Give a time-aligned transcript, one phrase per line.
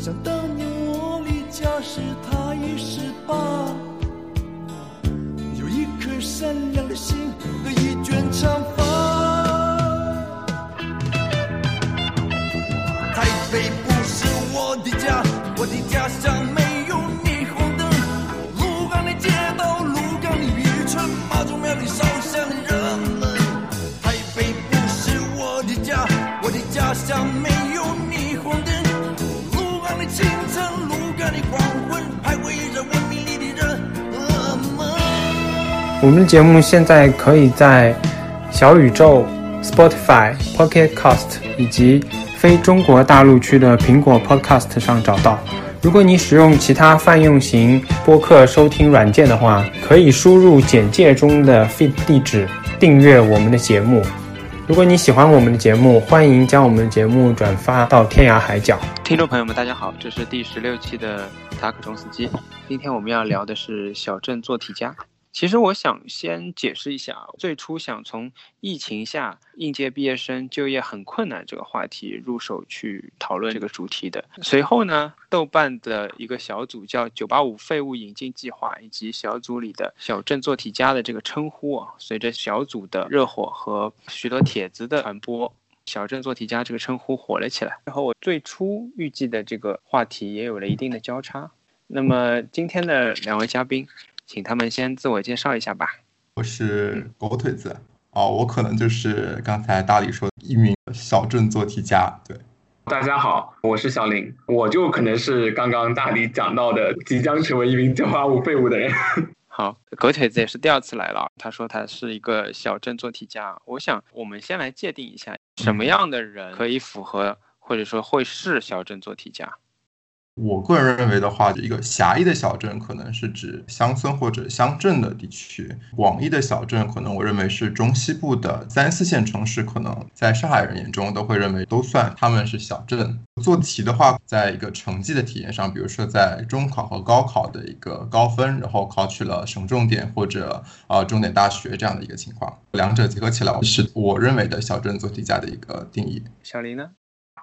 [0.00, 3.34] 想当年我离家时他已十八，
[5.58, 7.16] 有一颗善良的心
[7.64, 8.84] 和一卷长发。
[13.12, 15.20] 台北不是我的家，
[15.56, 16.47] 我的家乡
[36.00, 37.92] 我们的节目现在可以在
[38.52, 39.26] 小宇宙、
[39.60, 42.04] Spotify、Pocket Cast 以及
[42.36, 45.40] 非中国大陆区的苹果 Podcast 上找到。
[45.82, 54.00] 如果你使用其他泛用型播客收听软件的话，可以输入简介中的 feed 地址订阅我们的节目。
[54.68, 58.78] 如果你喜欢我们的节目，欢迎将我们的节目转发到天涯海角。
[59.02, 61.28] 听众朋友们，大家好，这是第十六期的
[61.60, 62.30] 塔可中斯基。
[62.68, 64.94] 今天我们要聊的是小镇做题家。
[65.38, 74.24] 其实我想先解释一下，最初想从疫情下应届毕业生就业很困难这个话题入手去讨论这个主题的。
[74.42, 85.54] 随后呢，豆瓣的一个小组叫“九八五废物引进计划”，以及小组里的“小镇做题家”的这个称呼啊，随着小组的热火和许多帖子的传播，
[85.86, 87.78] 小镇做题家这个称呼火了起来。
[87.84, 91.48] 然后我最初预计的这个话题也有了一定的交叉。
[91.86, 93.86] 那么今天的两位嘉宾。
[94.28, 95.88] 请他们先自我介绍一下吧。
[96.34, 97.74] 我是狗腿子
[98.10, 102.12] 哦，我可能就是刚才大理说的一名小镇做题家。
[102.28, 102.36] 对，
[102.84, 108.92] 大家好，我是小林，我就可能是刚刚大理讲到的即将成为一名九八五废物的人。
[109.48, 113.58] 好，狗腿子也是第二次来了，他说他是一个小镇做题家。
[113.64, 119.50] 我想我们先来界定一下，什么样的人可以符合或者说会是小镇做题家。
[120.40, 125.64] 我个人认为的话，一个狭义的小镇可能是指乡村或者乡镇的地区；
[125.96, 133.18] 广义的小镇，可能我认为是中西部的三四线城市，可能在上海人眼中都会认为都算他们是小镇。
[133.42, 146.22] 做题的话，在一个成绩的体验上，比如说在中考和高考的一个高分，然后考取了省重点或者呃重点大学这样的一个情况，两者结合起来，是我认为的小镇做题家的一个定义。
[146.42, 146.90] 小林呢？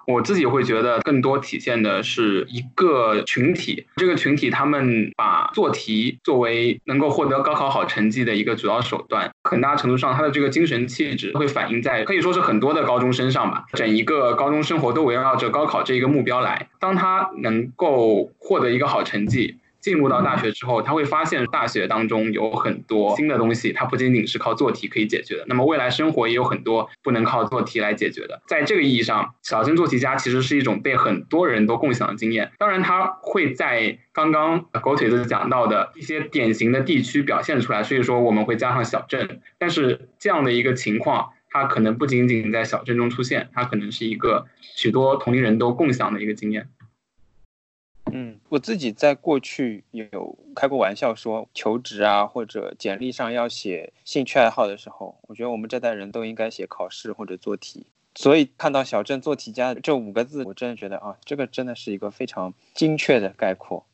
[0.06, 3.84] 我自己会觉得，更多体现的是一个群体。
[3.96, 13.64] 这个群体他们把做题作为能够获得高考好成绩的一个主要手段，很大程度上，他的这个精神气质会反映在可以说是很多的高中生上吧。
[13.72, 16.68] 整一个高中生活都围绕着高考这一个目标来。
[16.78, 19.56] 当他能够获得一个好成绩。
[19.86, 25.44] 进入到大学之后，他会发现大学当中有很多新的东西，它不仅仅是靠做题可以解决的。
[25.46, 28.42] 那么未来生活也有很多不能靠做题来解决的。
[28.48, 32.50] 在这个意义上，小镇做题家其实是一种被很多人都共享的经验。
[32.58, 39.40] 当然，它会在刚刚狗腿子讲到的一些典型的地区表现出来，所以说我们会加上小镇。
[39.56, 46.68] 但是这样的一个情况，它可能不仅仅在小镇中出现，它可能是一个许多同龄人都共享的一个经验。
[48.18, 57.84] 嗯，我自己在过去有开过玩笑说，求职啊或者简历上要写兴趣爱好的时候，我觉得我们这代人都应该写考试或者做题。
[58.14, 63.84] 所以看到“小镇做题家”这五个字，我真的觉得啊，这个真的是一个非常精确的概括。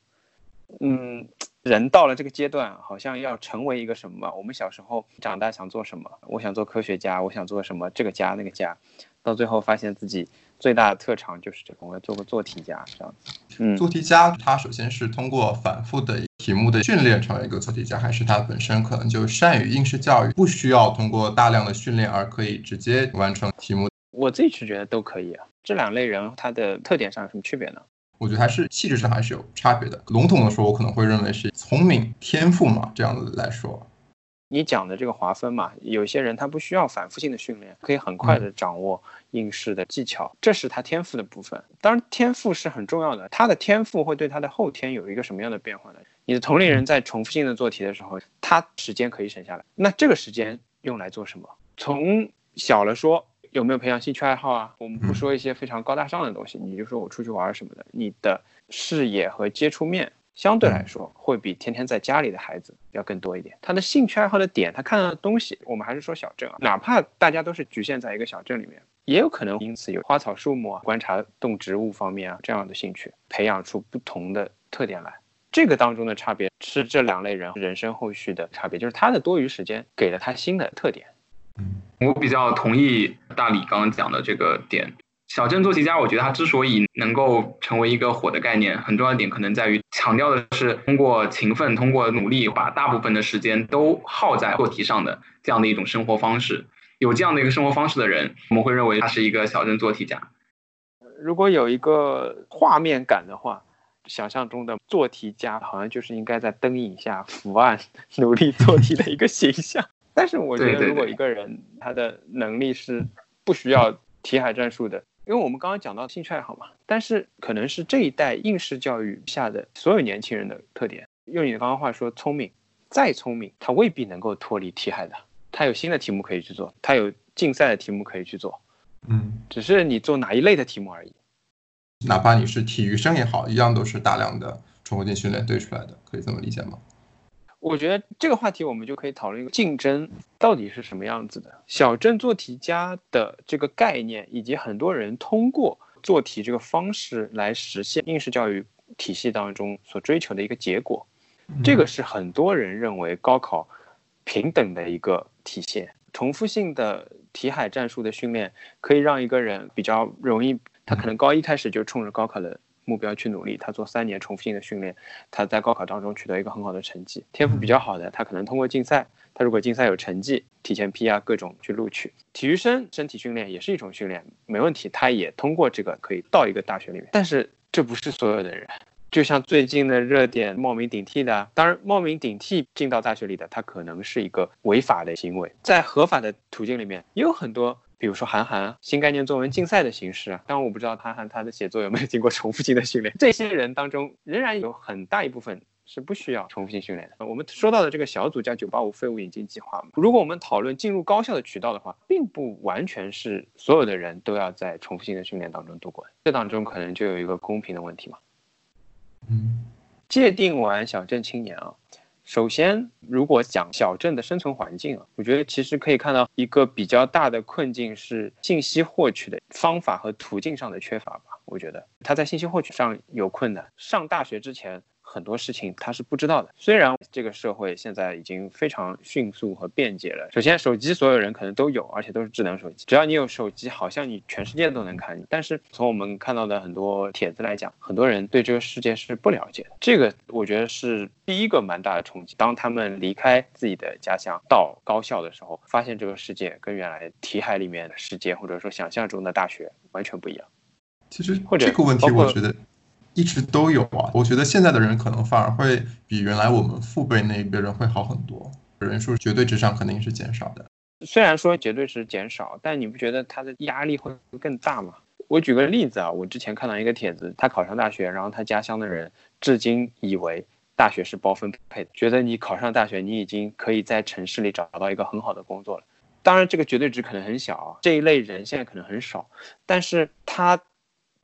[0.79, 1.27] 嗯，
[1.63, 4.33] 人到了这个阶段，好像要成为一个什么？
[4.37, 6.09] 我们小时候长大想做什么？
[6.29, 7.91] 我想做科学家，我想做什么？
[7.91, 8.79] 这个家那个家，
[9.25, 10.29] 到最后发现自己。
[10.63, 13.35] 最大的特长就是这个，我要做个做题家这样子。
[13.59, 23.89] 嗯，做题家他首先是通过反复的题目的训练成为一个做题家，还是他本身可能就善于应试教育，不需要通过大量的训练而可以直接完成题目？
[24.13, 25.45] 我自己是觉得都可以啊。
[25.65, 27.83] 这两类人他的特点上有什么区别呢？
[28.19, 30.01] 我觉得还是气质上还是有差别的。
[30.07, 33.85] 笼统的说，我可能会认为是聪明、天赋嘛，这样子来说。
[34.49, 41.63] 你讲的这个划分嘛，有些人他不需要反复性的训练，可以很快的掌握应试的技巧，这是他天赋的部分。
[41.81, 45.99] 当然，天赋是很重要的，他的天赋会对他的后天有一个什么样的变化呢？
[46.25, 51.49] 你的同龄人在重复性的做题的时候，他时间可以省下来，那这个时间用来做什么？
[51.77, 54.75] 从小了说，有没有培养兴趣爱好啊？
[54.79, 63.57] 我们不说一些非常高大上的东西，你就说我出去玩什么的，你的视野和接触面相对来说会比天天在家里的孩子要更多一点。
[63.61, 75.13] 他的兴趣爱好的点，他看到的东西，我们还是说小镇啊，哪怕大家都是局限在一个小镇里面，也有可能因此有花草树木啊、观察动植物方面啊这样的兴趣，培养出不同的特点来。
[75.51, 81.07] 这个当中的差别是这两类人人生后续的差别，就是他的多余时间给了他新的特点。
[82.01, 84.93] 我比较同意大李刚刚讲的这个点。
[85.29, 96.67] 小镇做题家，我觉得他之所以能够成为一个火的概念，很重要的点可能在于强调的是通过勤奋、通过努力，把大部分的时间都耗在做题上的这样的一种生活方式。
[97.03, 100.31] 有这样的一个生活方式的人，我们会认为他是一个小镇做题家。
[101.19, 103.65] 如果有一个画面感的话，
[104.07, 107.77] 想象中的做题家好像就是应该在灯影下伏案
[108.19, 109.85] 努力做题的一个形象。
[110.15, 113.05] 但是我觉得，如果一个人他的能力是
[113.43, 121.09] 不需要题海战术的，因为我们刚刚讲到兴趣爱好嘛，但是可能是这一代应试教育下的所有年轻人的特点。
[121.25, 122.53] 用你的刚刚话说，聪明，
[122.89, 125.17] 再聪明，他未必能够脱离题海的。
[125.53, 128.61] 他有新的题目可以去做，他有竞赛的题目可以去做，
[129.07, 131.13] 嗯，只是你做哪一类的题目而已。
[132.09, 136.79] 哪怕你是体育生也好，一样都是大量的重复性训练堆出来的，可以这么理解吗？
[137.61, 141.63] 我觉得这个话题我们就可以讨论一个竞争到底是什么样子的。
[141.69, 148.65] 小镇做题家的这个概念，以及很多人通过做题这个方式来实现应试教育
[148.97, 151.07] 体系当中所追求的一个结果，
[151.63, 153.69] 这个是很多人认为高考
[154.25, 155.95] 平等的一个体现。
[156.13, 162.61] 重复性的题海战术的训练可以让一个人比较容易，他可能高一开始就冲着高考的。
[162.85, 164.97] 目标去努力，他做三年重复性的训练，
[165.31, 167.25] 他在高考当中取得一个很好的成绩。
[167.31, 172.13] 天赋比较好的，他可能通过竞赛，他如果竞赛有成绩，提前批啊各种去录取。
[172.33, 177.09] 体育生身体训练也是一种训练，没问题，他也通过这个可以到一个大学里面。
[177.13, 178.67] 但是这不是所有的人，
[179.13, 187.79] 就像最近的热点冒名顶替的，当然冒名顶替进到大学里的，他可能是一个违法的行为，在合法的途径里面也有很多。
[187.99, 193.15] 比如说韩寒新概念作文竞赛的形式啊，当然我不知道韩寒他的写作有没有经过重复性的训练。
[193.19, 197.27] 这些人当中，仍然有很大一部分是不需要重复性训练的。
[197.27, 208.19] 我们说到的这个小组叫“九八五废物引进计划”嘛，如果我们讨论进入高校的渠道的话，并不完全是所有的人都要在重复性的训练当中度过，这当中可能就有一个公平的问题嘛。
[209.31, 209.65] 嗯，
[210.09, 211.75] 界定完小镇青年啊。
[212.25, 221.25] 首先，如果讲小镇的生存环境啊，我觉得其实可以看到一个比较大的困境是信息获取的方法和途径上的缺乏吧。
[221.45, 223.71] 我觉得他在信息获取上有困难。
[223.77, 224.83] 上大学之前。
[225.13, 226.49] 很多事情他是不知道的。
[226.57, 230.27] 虽然这个社会现在已经非常迅速和便捷了。
[230.33, 232.87] 首先，手机所有人可能都有，而且都是智能手机。
[232.87, 235.23] 只要你有手机，好像你全世界都能看。
[235.29, 239.71] 但是从我们看到的很多帖子来讲，很多人对这个世界是不了解的。
[239.81, 242.35] 这个我觉得是第一个蛮大的冲击。
[242.39, 250.49] 当他们离开自己的家乡到高校的时候，发现这个世界跟原来题海里面的世界，或者说想象中的大学完全不一样。
[251.11, 252.55] 其实或者这个问题，我觉得。
[253.15, 260.65] 一直都有啊，我觉得现在的人可能反而会比原来我们父辈那一辈人会好很多，人数绝对值上肯定是减少的。
[261.05, 264.95] 虽然说绝对是减少，但你不觉得他的压力会更大吗？
[265.29, 275.85] 我举个例子啊，我之前看到一个帖子，他考上大学，然后他家乡的人至今以为大学是包分配的，觉得你考上大学，你已经可以在城市里找到一个很好的工作了。
[276.23, 279.29] 当然，这个绝对值可能很小，这一类人现在可能很少，
[279.67, 280.59] 但是他。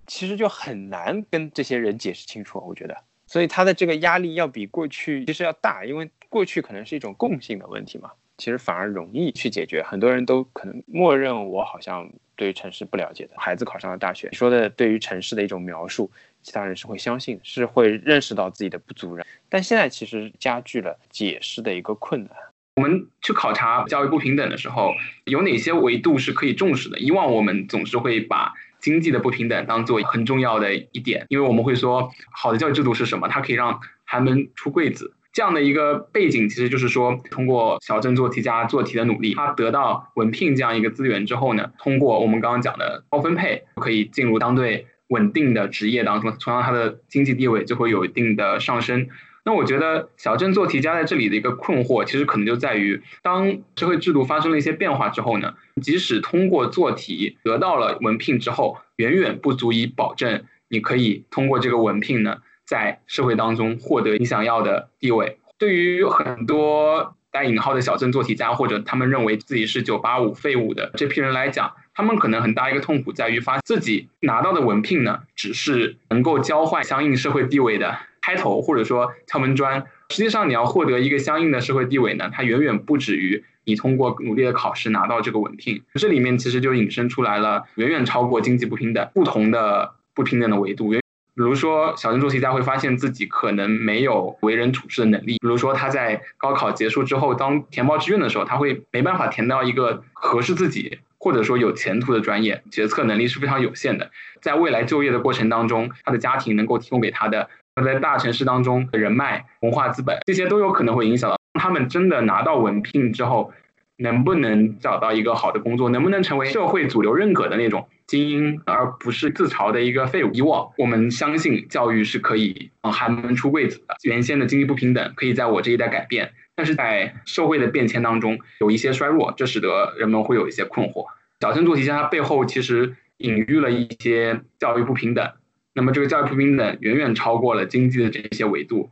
[0.08, 2.96] 其实就很难跟这些人解释清楚，我觉得，
[3.26, 9.82] 所以他的这个压力要比过去其实要大，因为过去可能是一种共性的问题嘛，其实反而容易去解决。
[9.82, 16.10] 很多人都可能默认我好像对于城市不了解的，孩子考上了大学，说的对于城市的一种描述，
[16.42, 19.18] 其他人是会相信，是会认识到自己的不足。
[19.50, 22.30] 但现在其实加剧了解释的一个困难。
[22.76, 26.98] 我们去考察教育不平等的时候，有哪些维度是可以重视的？
[27.00, 33.28] 以往我们总是会把经济的不平等当做很重要的一点，因为我们会说，好的教育制度是什么？
[33.28, 35.14] 它可以让寒门出贵子。
[35.30, 49.08] 这样的一个背景，其实就是说，通过小镇做题家做题的努力，他得到文聘这样一个资源之后呢，通过我们刚刚讲的高分配，可以进入相对稳定的职业当中，从而他的经济地位就会有一定的上升。
[49.48, 65.38] 那我觉得小镇做题家在这里的一个困惑，其实可能就在于，当社会制度发生了一些变化之后呢，即使通过做题得到了文聘之后，远远不足以保证你可以通过这个文聘呢，在社会当中获得你想要的地位。
[65.56, 79.84] 对于很多带引号的小镇做题家，或者他们认为自己是九八五废物的这批人来讲，他们可能很大一个痛苦在于，发自己拿到的文凭呢，只是能够交换相应社会地位的开头，或者说敲门砖。
[80.10, 85.82] 实际上，你要获得一个相应的社会地位呢，它远远不止于你通过努力的考试拿到这个文凭。
[85.98, 90.92] 这里面其实就引申出来了远远超过经济不平等不同的不平等的维度。
[90.92, 91.00] 比
[91.34, 95.32] 如说，小镇做题家会发现自己可能没有为人处事的能力。
[95.40, 101.00] 比如说，他在高考结束之后，当填报志愿的时候，他会没办法填到一个合适自己。
[101.18, 104.10] 或者说有前途的专业，决策能力是非常有限的。
[104.40, 113.52] 在未来就业的过程当中，他的家庭能够提供给他的，他在大城市当中的人脉、文化资本，这些都有可能会影响到他们真的拿到文凭之后，
[113.96, 120.30] 能不能找到一个好的工作，能不能成为社会主流认可的那种精英，而不是自嘲的一个废物。
[120.32, 126.32] 以往我们相信教育是可以寒门出贵子的，原先的经济不平等可以在我这一代改变。
[126.56, 131.04] 但是在社会的变迁当中有一些衰弱，这使得人们会有一些困惑。
[131.40, 135.30] 小升做题家它背后其实隐喻了一些教育不平等，
[135.74, 138.90] 那么这个教育不平等远远超过了经济的这些维度。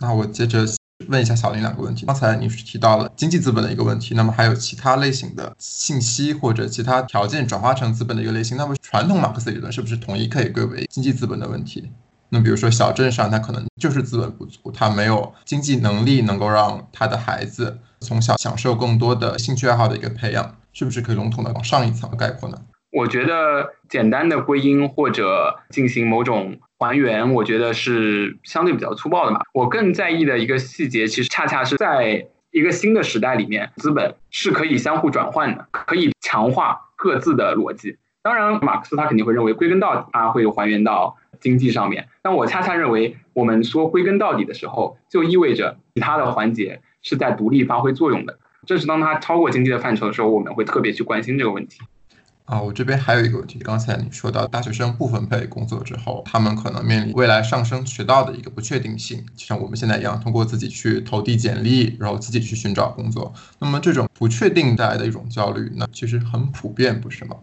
[0.00, 0.64] 那我接着
[1.06, 2.04] 问一下小林两个问题。
[2.06, 11.90] 刚才你是提到了经济资本的一个问题，那么还有其他类型的信息或者其他条件转化成资本的一个类型，那么传统马克思理论是不是统一可以归为经济资本的问题？
[12.30, 22.58] 那比如说小镇上，他可能就是资本不足，他没有经济能力能够让他的孩子从小享受更多的兴趣爱好的一个培养，是不是可以笼统的往上一层概括呢？
[22.90, 29.40] 我觉得简单的归因或者进行某种还原，我觉得是相对比较粗暴的嘛。
[29.52, 37.96] 我更在意的一个细节，其实恰恰是在一个新的时代里面，资本是可以相互转换的，可以强化各自的逻辑。
[38.22, 41.16] 当然，马克思他肯定会认为，归根到底，他会还原到。
[41.40, 48.40] 经济上面，但我恰恰认为，我们说归根到底的时候，就意味着其他的环节是在独立发挥作用的。
[48.66, 51.78] 这是当它超过经济的范畴的时候，我们会特别去关心这个问题。
[52.48, 63.34] 啊，我这边还有一个问题，刚才你说到大学生不分配工作之后，他们可能面临未来上升渠道的一个不确定性，就像我们现在一样，通过自己去投递简历，然后自己去寻找工作。
[63.58, 67.36] 那么这种不确定带来的一种焦虑，那其实很普遍，不是吗？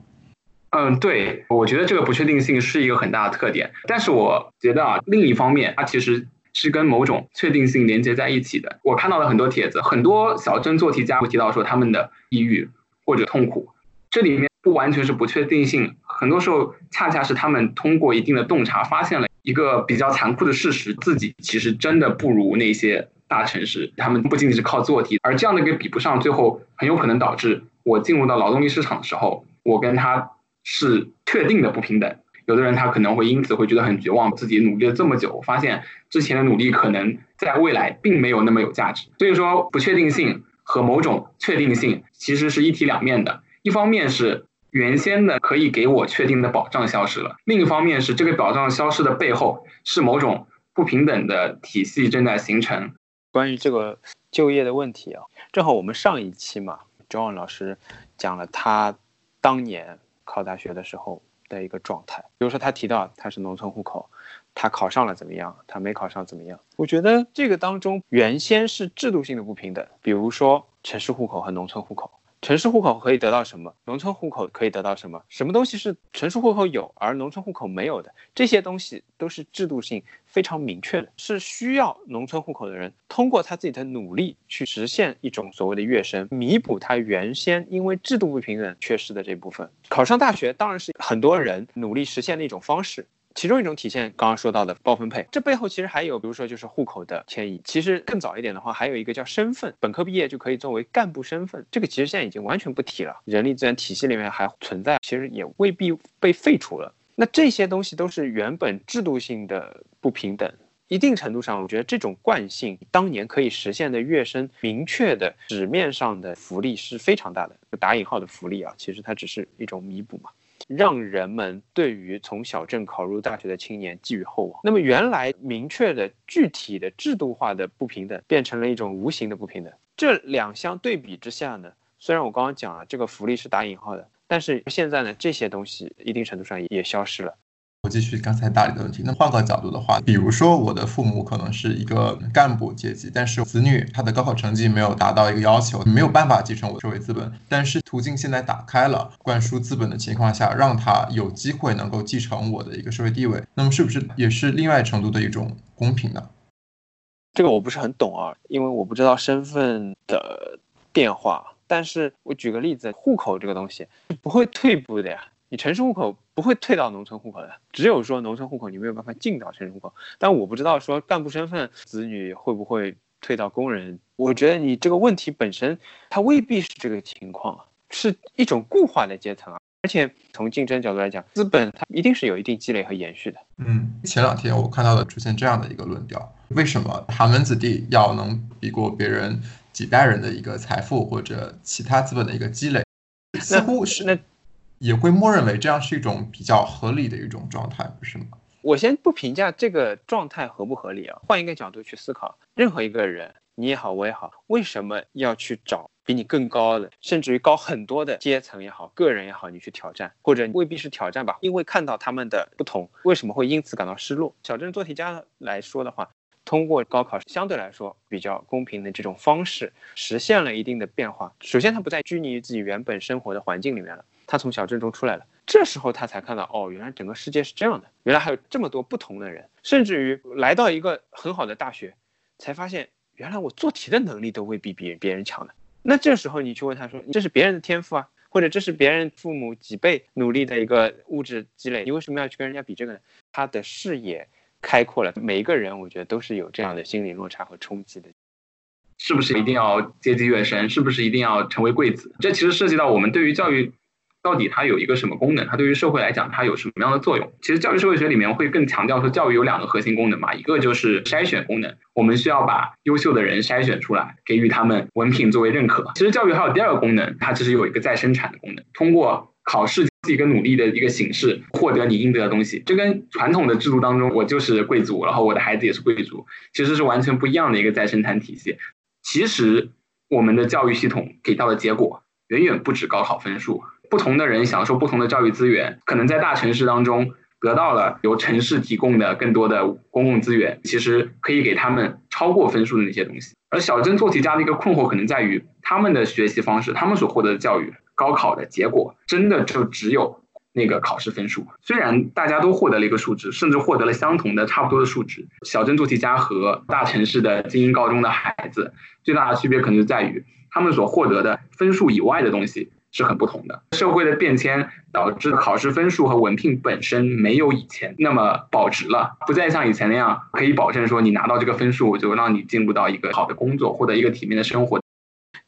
[0.72, 3.72] 嗯，对，我觉得这个不确定性是一个很大的特点。
[3.88, 8.80] 但是我觉得啊，另一方面，它其实是跟某种确定性连接在一起的。
[8.84, 12.68] 我看到了很多帖子，很多小镇做题家会提到说他们的抑郁
[13.06, 13.70] 或者痛苦，
[14.10, 23.94] 这里面不完全是不确定性，很多时候恰恰是他们通过一定的洞察，发现了一个比较残酷的事实：自己其实真的不如那些大城市。
[23.96, 30.32] 他们不仅仅是靠做题，而这样的一个比不上，最后很有可能导致我进入到劳动力市场的时候，我跟他。
[30.68, 32.16] 是确定的不平等，
[32.48, 39.08] 有的人他可能会因此会觉得很绝望，自己努力了这么久，发现之前的努力可能在未来并没有那么有价值。
[39.20, 43.44] 所以说，不确定性和某种确定性其实是一体两面的。
[43.62, 52.94] 一方面是原先的可以给我确定的保障消失了，另一方面是这个保障消失的背后是某种不平等的体系正在形成。
[53.32, 53.98] 关于这个
[54.32, 56.80] 就业的问题啊，正好我们上一期嘛
[57.10, 57.78] ，John 老师
[58.18, 58.98] 讲了他
[59.40, 60.00] 当年。
[60.28, 64.10] 考大学的时候的一个状态，比如说他提到他是农村户口，
[64.56, 65.56] 他考上了怎么样？
[65.68, 66.60] 他没考上怎么样？
[66.78, 72.10] 我觉得这个当中原先是制度性的不平等，比如说城市户口和农村户口。
[72.46, 73.74] 城市户口可以得到什么？
[73.86, 75.20] 农村户口可以得到什么？
[75.30, 78.14] 什么东西是城市户口有而农村户口没有的？
[78.36, 89.68] 这些东西都是制度性非常明确的，是需要农村户口的人通过他自己的努力去实现一种所谓的跃升，弥补他原先因为制度不平等缺失的这部分。
[89.90, 93.08] 考上大学当然是很多人努力实现的一种方式。
[93.36, 97.62] 其中一种体现，刚刚说到的包分配，这背后其实还有，比如说就是户口的迁移。
[97.66, 103.22] 其实更早一点的话，还有一个叫身份，本科毕业就可以作为干部身份，这个其实现在已经完全不提了。
[103.26, 106.94] 人力资源体系里面还存在，其实也未必被废除了。
[107.14, 110.50] 那这些东西都是原本制度性的不平等，
[110.88, 120.30] 一定程度上，我觉得这种惯性当年可以实现的跃升，明确的纸面上的福利是非常大的，打引号的福利啊，其实它只是一种弥补嘛。
[120.68, 124.60] 让人们对于从小镇考入大学的青年寄予厚望。
[124.64, 129.72] 那么，原来明确的、具体的、制度化的不平等，变成了一种无形的不平等。
[129.96, 137.38] 这两相对比之下呢，虽然我刚刚讲了这个福利是打引号的，但是现在呢，这些东西一定程度上也消失了。
[137.86, 147.32] 我继续刚才大理的问题，那换个角度的话，比如说我的父母可能是一个干部阶级，但是子女他的高考成绩没有达到一个要求，没有办法继承我的社会资本。
[147.48, 156.28] 但是途径现在打开了，灌输资本的情况下，让他有机会能够继承我的一个社会地位，那么是不是也是另外程度的一种公平呢？
[157.36, 160.58] 这个我不是很懂啊，因为我不知道身份的
[160.92, 163.86] 变化但是我举个例子，户口这个东西
[164.24, 165.24] 不会退步的呀。
[165.50, 169.94] 你城市户口不会退到农村户口的，只有说农村户口你没有办法进到城市户口。
[170.20, 173.98] 但我不知道说干部身份子女会不会退到工人。
[174.18, 177.58] 我觉得你这个问题本身它未必是这个情况，
[177.90, 179.60] 是一种固化的阶层啊。
[179.82, 183.40] 而且从竞争角度来讲，资本它一定是有一定积累和延续的。
[183.58, 192.84] 嗯，前两天我看到了出现这样的一个论调：为什么寒门子弟要能比过别人几代人的一个财富或者其他资本的一个积累？
[193.40, 194.20] 似乎是那。
[194.86, 198.26] 也会默认为这样是一种比较合理的一种状态，不是吗？
[198.62, 211.36] 我先不评价这个状态合不合理啊，换一个角度去思考，任何一个人，你也好，我也好，为什么要去找比你更高的，甚至于高很多的阶层也好，个人也好，你去挑战，或者未必是挑战吧？
[211.42, 214.36] 因为看到他们的不同，为什么会因此感到失落？
[214.44, 216.08] 小镇做题家来说的话，
[216.44, 221.34] 通过高考相对来说比较公平的这种方式，实现了一定的变化。
[221.42, 224.06] 首先，他不再拘泥于自己原本生活的环境里面了。
[224.28, 231.94] 他从小镇中出来了，这时候他才看到，哦，原来整个世界是这样的，原来还有这么多不同的人，甚至于来到一个很好的大学，
[232.40, 235.54] 才发现原来我做题的能力都未必比别人强的。
[235.84, 243.00] 那这时候你去问他说，这是别人的天赋啊，或者这是别人父母几倍努力的一个物质积累，你为什么要去跟人家比这个呢？
[243.32, 244.28] 他的视野
[244.62, 248.10] 开阔了，每一个人我觉得都是有这样的心理落差和冲击的。
[248.98, 250.68] 是不是一定要阶级跃升？
[250.70, 252.16] 是不是一定要成为贵子？
[252.20, 253.72] 这其实涉及到我们对于教育。
[254.26, 255.46] 到底它有一个什么功能？
[255.46, 257.32] 它对于社会来讲，它有什么样的作用？
[257.44, 265.92] 其实教育社会学里面会更强调说，教育有两个核心功能嘛，一个就是筛选功能，我们需要把优秀的人筛选出来，给予他们文凭作为认可。
[265.94, 272.64] 其实教育还有第二个功能，它其实有一个再生产的功能，通过考试是一个努力的一个形式，获得你应得的东西。
[272.66, 278.58] 这跟传统的制度当中，我就是贵族，然后我的孩子也是贵族，其实是完全不一样的一个再生产体系。
[279.04, 279.70] 其实
[280.10, 283.62] 我们的教育系统给到的结果，远远不止高考分数。
[283.90, 293.36] 不同的人享受不同的教育资源，可能在大城市当中得到了由城市提供的更多的公共资源，其实可以给他们超过分数的那些东西。
[293.50, 300.22] 而小镇做题家的一个困惑可能在于，他们的学习方式，他们所获得的教育，高考的结果真的就只有
[300.52, 301.46] 那个考试分数。
[301.62, 312.72] 虽然大家都获得了一个数值，甚至获得了相同的差不多的数值，小镇做题家和大城市的精英高中的孩子最大的区别可能就在于，他们所获得的分数以外的东西。
[312.96, 313.62] 是很不同的。
[313.74, 324.80] 社会的变迁导致考试分数和文凭本身没有以前那么保值了，不再像以前那样可以保证说你拿到这个分数就让你进入到一个好的工作，获得一个体面的生活。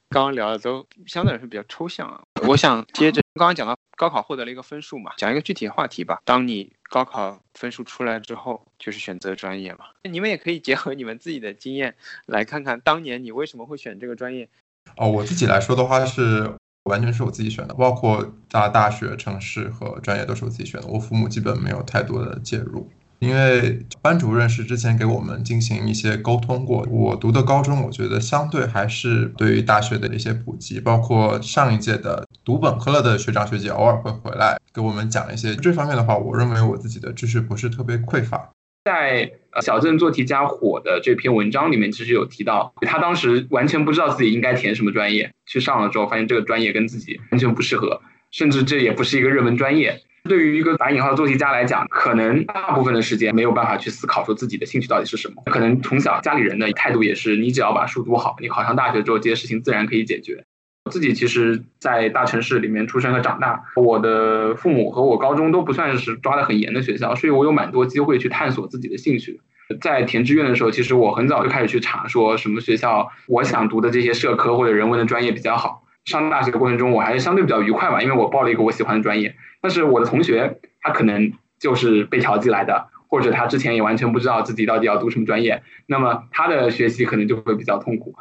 [0.09, 6.19] 刚刚聊的都相对来说比较抽象啊，我想接着刚刚讲到高考获得了一个分数嘛，讲一个具体的话题吧。
[6.25, 9.85] 当你高考分数出来之后，就是选择专业嘛。
[10.03, 14.49] 你们也可以结合你们自己的经验来看看当年你为什么会选这个专业。
[14.97, 16.51] 哦，我自己来说的话是。
[16.87, 20.87] 完全是我自己选的，包括大大学、城市和专业都是我自己选的。
[20.87, 26.85] 我父母基本没有太多的介入，因为班主任是之前给我们进行一些沟通过。
[26.89, 36.17] 我读的高中，我觉得相对还是对于大学的一些普及，包括上一届的读本科了的学长学姐偶尔会回来给我们讲一些这方面的话。
[36.17, 38.49] 我认为我自己的知识不是特别匮乏。
[38.87, 39.29] 在
[39.61, 49.99] 小镇做题家火的这篇文章里面，其实有提到，他当时完全不知道自己应该填什么专业，去上了之后，发现这个专业跟自己完全不适合，甚至这也不是一个热门专业。
[50.23, 55.43] 对于一个打引号的做题家来讲，可能大部分的时间没有办法去思考说自己的兴趣到底是什么。
[55.47, 60.45] 可能从小家里人的态度也是，你只要把书读好，你考上大学之后，这些事情自然可以解决。
[60.87, 69.41] 自己其实，在大城市里面出生和长大，我的父母和我高中都不算是抓得很严的学校，所以我有蛮多机会去探索自己的兴趣。
[69.81, 75.83] 在填志愿的时候，其实我很早就开始去查，说什么学校我想读的这些社科或者人文的专业比较好。
[76.05, 79.35] 上大学的过程中，我还是相对比较愉快吧，因为我报了一个我喜欢的专业。
[79.59, 88.15] 但是我的同学他可能就是被调剂来的，或者他之前也完全不知道自己到底要读什么专业，那么他的学习可能就会比较痛苦。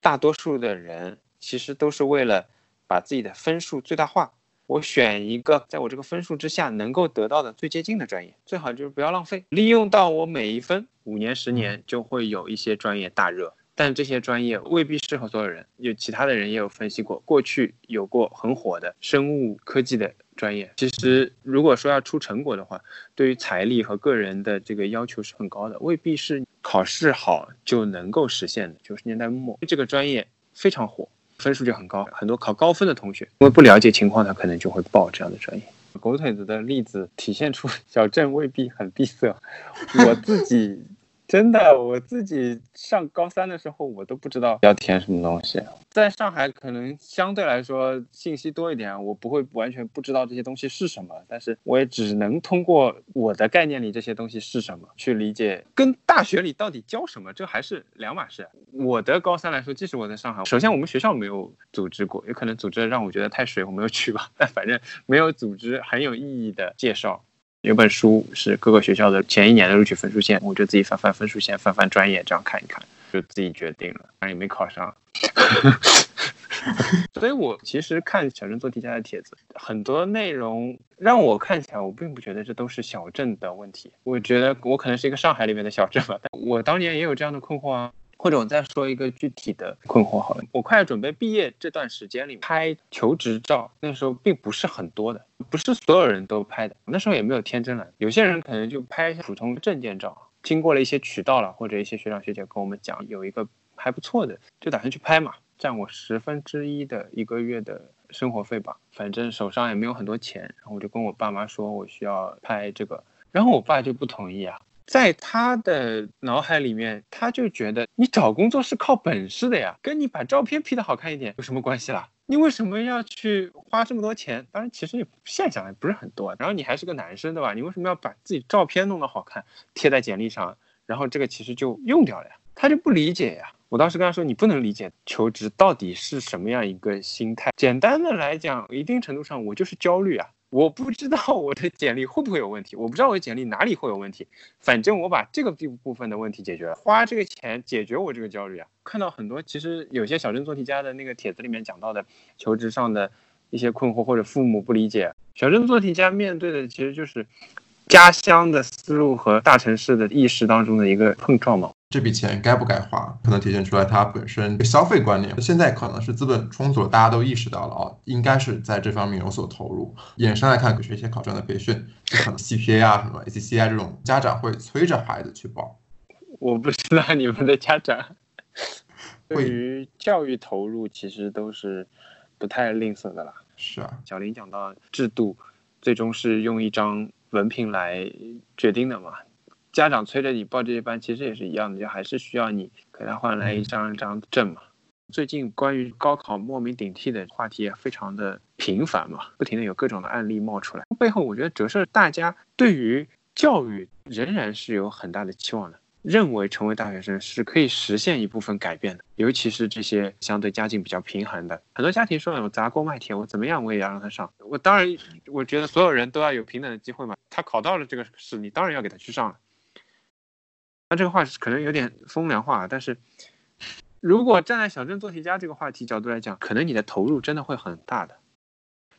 [0.00, 1.18] 大多数的人。
[1.42, 2.46] 其实都是为了
[2.86, 4.32] 把自己的分数最大化。
[4.68, 10.86] 我选一个在我这个分数之下能够得到的最接近的专业，最好就是不要浪费，利用到我每一分。
[11.04, 15.66] 五年、十年就会有一些专业大热，但这些专业未必适合所有人。
[15.78, 20.72] 有其他的人也有分析过，过去有过很火的生物科技的专业。
[20.76, 22.80] 其实如果说要出成果的话，
[23.16, 28.78] 对于财力和个人的这个要求是很高的，未必是考试好就能够实现的。
[28.80, 31.08] 九十年代末这个专业非常火。
[31.42, 35.62] 分数就很高，很多考高分的同学，因为不了解情况，他可能就会报这样的专业。
[36.00, 39.34] 狗腿子的例子体现出小镇未必很闭塞。
[40.06, 40.80] 我自己
[41.32, 45.58] 真的，我自己上高三的时候，我都不知道要填什么东西。
[45.88, 58.46] 在上海，可能相对来说信息多一点，我不会完全不知道这些东西是什么，但是我也只能通过我的概念里这些东西是什么去理解，跟大学里到底教什么，这还是两码事。
[58.70, 64.28] 我的高三来说，即使我在上海，首先我们学校没有组织过，有可能组织让我觉得太水，我没有去吧。
[64.36, 67.24] 但反正没有组织很有意义的介绍。
[67.62, 74.92] 有本书是各个学校的前一年的录取分数线，我就自己翻翻分数线，翻翻专业，这样看一看，就自己决定了，但也没考上。
[77.14, 83.92] 所以我其实看小镇做题家的帖子，很多内容让我看起来，我并不觉得这都是小镇的问题。
[84.02, 87.92] 我觉得我可能是一个上海里面的小镇吧，但我当年也有这样的困惑啊。
[88.22, 114.60] 或者我再说一个具体的困惑好了，我快要准备毕业这段时间里拍求职照，那时候并不是很多的，不是所有人都拍的，那时候也没有天真蓝，有些人可能就拍一下普通证件照，经过了一些渠道了，或者一些学长学姐跟我们讲有一个还不错的，就打算去拍嘛，占我十分之一的一个月的生活费吧，反正手上也没有很多钱，然后我就跟我爸妈说我需要拍这个，然后我爸就不同意啊。
[114.92, 122.10] 在他的脑海里面，他就觉得你找工作是靠本事的呀，跟你把照片 P 的好看一点有什么关系啦？
[122.26, 124.46] 你为什么要去花这么多钱？
[124.52, 126.36] 当然，其实也现想也不是很多。
[126.38, 127.54] 然后你还是个男生，对吧？
[127.54, 130.58] 你为什么要把自己照片弄得好看，贴在简历上？
[130.84, 132.34] 然后这个其实就用掉了呀。
[132.54, 133.50] 他就不理解呀。
[133.70, 137.50] 我当时跟他说，你不能理解求职到底是什么样一个心态。
[137.56, 140.28] 简单的来讲，一定程度上我就是焦虑啊。
[140.52, 144.28] 我不知道我的简历会不会有问题，我不知道我的简历哪里会有问题，
[144.60, 148.68] 反正我把这个部部分的问题解决了，花这个钱解决我这个焦虑啊。
[148.84, 152.04] 看到很多其实有些小镇做题家的那个帖子里面讲到的
[152.36, 153.10] 求职上的
[153.48, 157.26] 一些困惑或者父母不理解，小镇做题家面对的其实就是
[157.92, 161.70] 家乡的思路和大城市的意识当中的一个碰撞嘛。
[161.90, 165.38] 这笔钱该不该花，可能体现出来它本身消费观念。
[165.42, 169.94] 现在可能是资本充足了，大家都意识到了啊，应该是在这方面有所投入。
[170.16, 175.78] 衍生来看，学一些考证的培训，可能 CPA 啊、什么 ACCI 这种，家长会催着孩子去报。
[176.38, 178.16] 我不知道你们的家长
[179.28, 181.86] 对于教育投入其实都是
[182.38, 183.34] 不太吝啬的啦。
[183.58, 185.36] 是啊，小林讲到制度，
[185.82, 188.10] 最终是用一张文凭来
[188.56, 189.12] 决定的嘛。
[189.72, 194.62] 家长催着你报这些班，其实也是一样的，就还是需要你给他换来一张一张证嘛。
[195.12, 200.84] 最近关于高考莫名顶替的话题也非常的频繁嘛，不停的有各种的案例冒出来。
[200.98, 209.04] 背后我觉得折射大家对于教育仍然是有很大的期望的，认为成为大学生是可以实现一部分改变的。
[209.14, 214.86] 尤其是这些相对家境比较贫寒的很多家庭说：“我砸锅卖铁，我怎么样我也要让他上。”我当然，
[215.28, 217.16] 我觉得所有人都要有平等的机会嘛。
[217.30, 219.36] 他考到了这个试，你当然要给他去上了。
[220.90, 222.98] 那这个话可能有点风凉话，但是
[224.00, 228.16] 如果站在小镇做题家这个话题角度来讲，可能你的投入真的会很大的。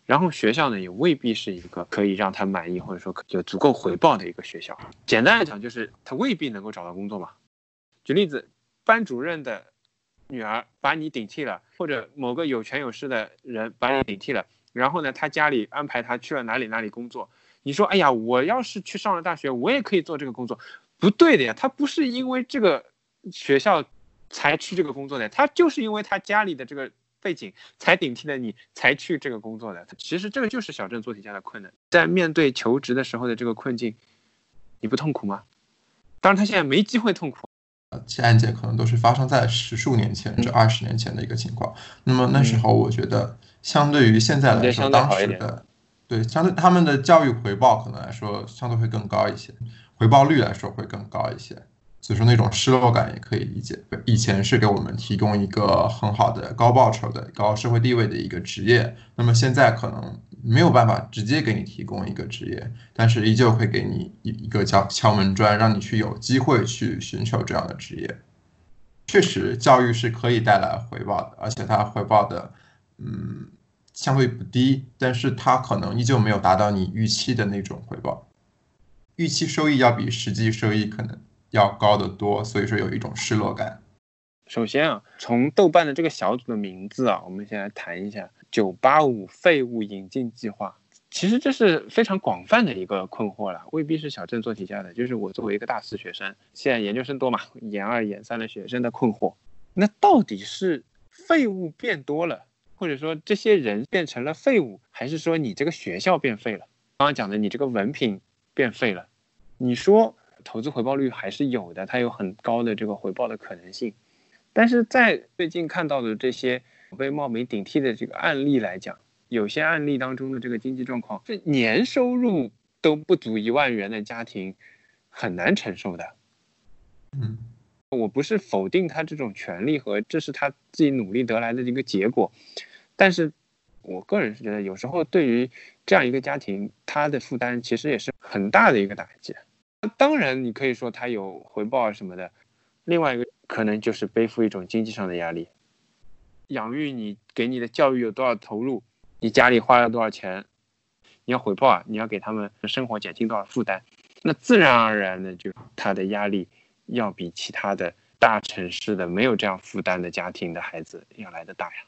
[0.05, 4.77] 然后学校呢，也未必是一个可以让他满意或者说有足够回报的一个学校。
[5.05, 7.29] 简单来讲，就是他未必能够找到工作嘛。
[8.03, 8.49] 举例子，
[8.83, 9.65] 班主任的
[10.27, 17.29] 女儿把你顶替了，或者某个有权有势的人把你顶替了，然后呢，他家里安排他去了哪里哪里工作。
[17.61, 20.59] 你说，哎呀，我要是去上了大学，我也可以做这个工作。
[20.99, 22.83] 不对的呀，他不是因为这个
[23.31, 23.81] 学校
[24.29, 26.91] 才去这个工作的，他就是因为他家里的这个
[27.23, 29.87] 背景才顶替了你才去这个工作的。
[29.97, 33.95] 其实这个就是小镇做题家的困难，在面对求职的时候的这个困境，
[34.81, 35.43] 你不痛苦吗？
[36.19, 37.47] 当然，他现在没机会痛苦。
[37.89, 41.73] 呃，这些案件可能都是发生在十数年前、这二十年前的一个情况。
[42.03, 45.65] 那么那时候，我觉得相对于现在来说，当时的
[46.07, 49.53] 对相对他们的教育回报可能来说相对会更高一些。
[49.95, 51.61] 回报率来说会更高一些，
[52.03, 53.79] 所以说那种失落感也可以理解。
[54.05, 68.19] 以前是给我们提供一个很好的高报酬的高社会地位的一个职业，那么现在可能没有办法直接给你提供一个职业，但是依旧会给你一一个敲敲门砖，让你去有机会去寻求这样的职业。
[69.07, 72.51] 确实，教育是可以带来回报的，而且它回报的
[72.97, 73.47] 嗯
[73.93, 78.27] 相对不低，但是它可能依旧没有达到你预期的那种回报。
[79.15, 81.17] 预期收益要比实际收益可能
[81.53, 83.81] 要高得多，所以说有一种失落感。
[84.47, 90.75] 首先啊，从豆瓣的这个小组的名字啊，我们先来谈一下“九八五废物引进计划”。
[91.11, 99.35] 其实这是非常广泛的一个困惑了，未必是小镇做题家的，就是我作为一个大四学生，现在研究生多嘛，研二、研三的学生的困惑。
[99.75, 106.65] 那到底是废物变多了，或者说这些人变成了废物，还是说你这个学校变废了？
[106.97, 108.19] 刚刚讲的你这个文凭。
[108.55, 109.07] 变废了，
[109.57, 113.93] 你说投资回报率还是有的，它有很高的这个回报的可能性。
[114.53, 116.61] 但是在最近看到的这些
[116.97, 122.51] 被冒名顶替的这个案例来讲，有些案例当中的这个经济状况是年收入
[122.81, 124.53] 都不足一万元的家庭
[125.09, 126.05] 很难承受的。
[127.13, 127.37] 嗯，
[127.89, 132.31] 我不是否定他这种权利和这是他自己努力得来的一个结果，
[132.95, 133.31] 但是
[133.81, 135.49] 我个人是觉得有时候对于
[135.85, 139.35] 这样一个家庭，他的负担其实也是很大的一个打击。
[139.97, 142.31] 当然，你可以说他有回报啊什么的，
[142.83, 145.49] 另外一个可能就是背负一种经济上的压力，
[146.47, 148.83] 养育你给你的教育有多少投入。
[149.19, 150.43] 你家里花了多少钱，
[151.23, 151.83] 你要回报啊！
[151.87, 153.81] 你要给他们生活减轻多少负担，
[154.21, 156.49] 那自然而然的就他的压力
[156.87, 161.85] 要比其他的大城市的没有这样负担的家庭的孩子要来的大呀。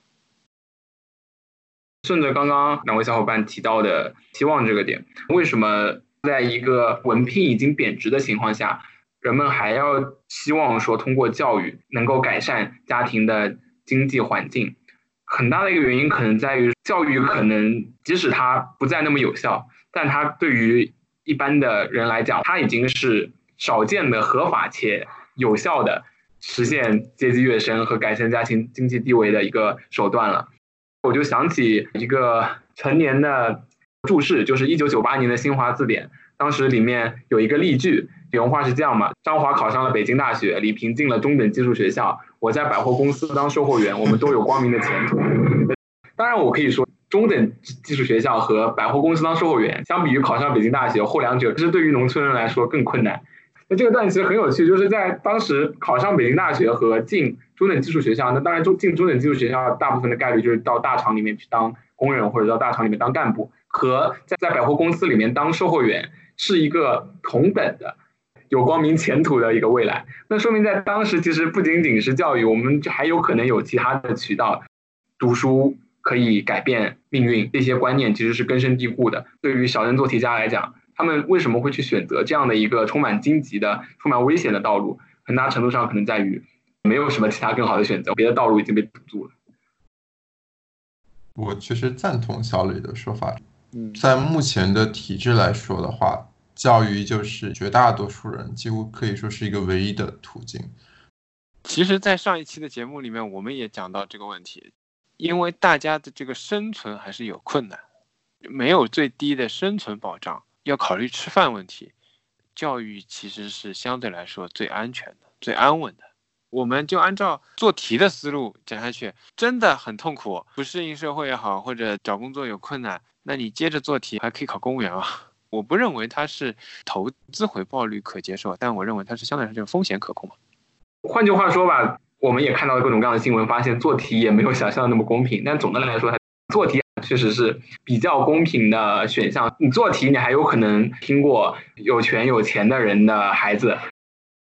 [2.07, 8.81] 顺着刚刚两位小伙伴提到的期望这个点，为什么在一个文凭已经贬值的情况下，
[9.21, 14.75] 人们还要希望说通过教育能够改善家庭的经济环境？
[15.23, 26.03] 很大的一个原因可能在于教育，可能即使它不再那么有效，但它对于一般的人来讲，它已经是少见的合法且有效的
[26.39, 30.49] 实现阶级跃升和改善家庭经济地位的一个手段了。
[31.01, 33.64] 我就想起一个成年的
[34.05, 42.19] 注释，就是一九九八年的新华字典，当时里面有一个例句，原话是这样嘛：张华考上了北京大学，李平进了中等技术学校。
[42.39, 45.17] 我在百货公司当售货员，我们都有光明的前途。
[46.15, 47.51] 当然，我可以说，中等
[47.83, 53.21] 技术学校和百货公司当售货员，相比于考上北京大学，后两者其实对于农村人来说更困难。
[53.67, 67.97] 那这个段其实很有趣，就是在当时考上北京大学和进中等技术学校，那当然中进中等技术学校大部分的概率就是到大厂里面去当工人或者到大厂里面当干部，和在在百货公司里面当售货员是一个同等的。
[68.47, 74.63] 有光明前途的一个未来，那说明在当时其实不仅仅是教育，我们还有可能有其他的渠道，
[75.17, 79.25] 读书可以改变命运，这些观念其实是根深蒂固的。
[79.41, 84.99] 对于小镇做题家来讲，他们为什么会去选择这样的一个充满荆棘的、充满危险的道路？
[85.23, 86.41] 很大程度上可能在于
[86.83, 89.31] 没有什么其他更好的选择，别的道路已经被堵住了。
[91.33, 93.35] 我其实赞同小李的说法，
[93.99, 96.29] 在目前的体制来说的话。
[96.55, 100.71] 教育就是绝大多数人几乎可以说是一个唯一的途径。
[101.65, 104.71] 其实，在上一期的节目里面，我们也讲到这个问题，
[105.17, 107.77] 因为大家的这个生存还是有困难，
[108.39, 111.91] 没有最低的生存保障，要考虑吃饭问题，
[112.55, 116.04] 教育其实是相对来说最安全的、最安稳的。
[116.55, 125.03] 我们就按照做题的思路讲下去，真的很痛苦，不适应社会也好，或者找工作有困难，那你接着做题还可以考公务员啊。
[125.51, 130.35] 我不认为它是投资回报率可接受，但我认为它是相对来说风险可控嘛。
[131.03, 135.43] 换句话说吧，我们也看到了各种各样的新闻，发现做题也没有想象的那么公平。
[135.43, 136.17] 但总的来说，它
[136.53, 139.53] 做题确实是比较公平的选项。
[139.59, 143.77] 你做题，你还有可能听过有权有钱的人的孩子。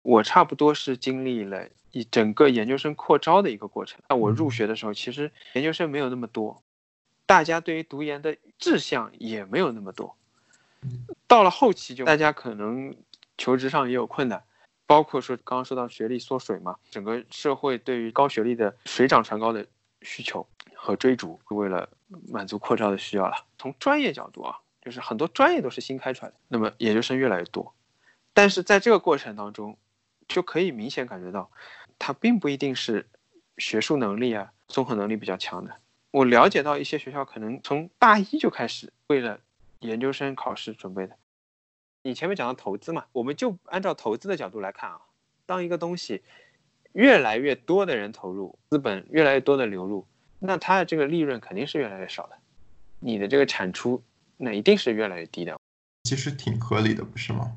[0.03, 1.67] 我差不多是经历了
[1.97, 3.99] 一整个研究生扩招的一个过程。
[4.11, 6.63] 那我入学的时候，其实研究生没有那么多，
[7.25, 10.15] 大家对于读研的志向也没有那么多。
[11.27, 12.95] 到了后期，就大家可能
[13.39, 14.45] 求职上也有困难，
[14.87, 19.67] 包括说刚刚说到学历缩水嘛，整个社会对于高学历的水涨船高的
[20.03, 21.89] 需求和追逐，为了
[22.29, 23.47] 满足扩招的需要了。
[23.59, 27.75] 从专业角度啊，就是很多专业都是新开出来的，那么研究生越来越多，
[28.35, 29.79] 但是在这个过程当中，
[30.29, 31.51] 就可以明显感觉到，
[31.99, 33.07] 他并不一定是
[33.59, 35.77] 学术能力啊、综合能力比较强的。
[36.11, 39.41] 我了解到一些学校可能从大一就开始为了。
[39.81, 41.15] 研究生考试准备的，
[42.03, 44.99] 你前面讲到投资嘛，我们就按照投资的角度来看啊，
[45.45, 46.23] 当一个东西
[46.93, 50.07] 越来越多的人投入，资本越来越多的流入，
[50.39, 52.39] 那它的这个利润肯定是越来越少的，
[53.01, 54.03] 你的这个产出
[54.39, 55.55] 那一定是越来越低的。
[56.05, 57.53] 其实挺合理的，不是吗？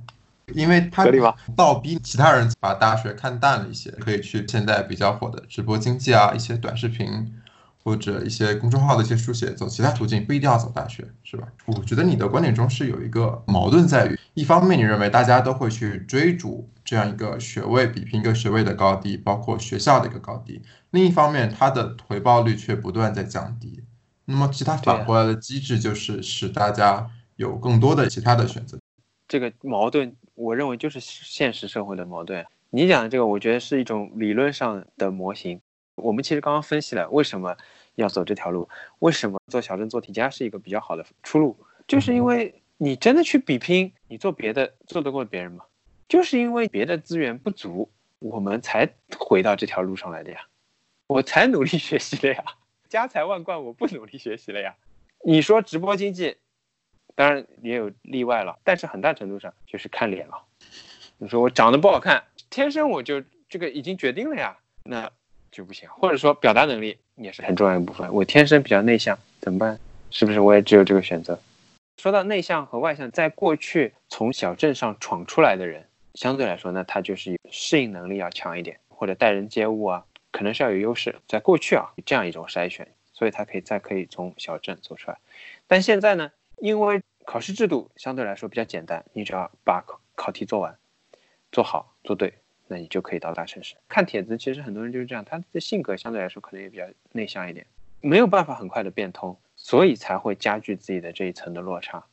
[0.54, 1.36] 因为它合理吧？
[1.56, 7.34] 倒逼其他人把大学看淡了一些，可以去现在比较火的直播经济啊，一些短视频。
[7.82, 11.48] 或者一些公众号的一些书写，走其他途径不一定要走大学，是吧？
[11.66, 23.82] 我觉得你的观点中是有一个矛盾在于，一方面你认为大家都会去追逐这样一个学位，比拼一个学位的高低，包括学校的一个高低；另一方面，它的回报率却不断在降低。
[24.26, 28.78] 那么其他反过来的机制就是使大家有更多的其他的选择。
[29.28, 32.46] 这个矛盾，我认为就是现实社会的矛盾。
[32.70, 35.60] 你讲的这个，我觉得是一种理论上的模型。
[35.96, 37.56] 我们其实刚刚分析了为什么。
[37.96, 41.58] 要走这条路，为什么做小镇做题家是一个比较好的出路？
[41.86, 45.66] 就是因为你真的去比拼，你做别的做得过别人吗？
[46.08, 50.40] 就是因为别的资源不足，我们才回到这条路上来的呀，
[51.08, 52.42] 我才努力学习了呀，
[52.88, 54.74] 家财万贯我不努力学习了呀。
[55.26, 56.38] 你说直播经济，
[57.20, 60.42] 当然也有例外了，但是很大程度上就是看脸了。
[61.18, 64.56] 你说我长得不好看，天生我就这个已经决定了呀，
[64.86, 65.12] 那
[65.52, 65.90] 就不行。
[65.90, 69.78] 或者说表达能力也是很重要一部分，我天生比较内向，怎么办？
[70.12, 71.38] 是不是我也只有这个选择？
[71.98, 81.14] 说到内向和外向，在过去从小镇上闯出来的人，相对来说呢，他就是适应能力要强一点，或者待人接物啊，可能是要有优势。
[81.28, 85.18] 在过去啊，这样一种筛选，所以他可以再可以从小镇走出来。
[85.68, 90.78] 但现在呢，因为考试制度相对来说比较简单，你只要把考考题做完。
[91.52, 92.32] 做好做对，
[92.68, 93.76] 那你就可以到大城市。
[93.88, 97.66] 看帖子，其实很多人就是这样，他的性格相对来说可能也比较内向一点，
[98.02, 102.06] 没有办法很快的变通，所以才会加剧自己的这一层的落差。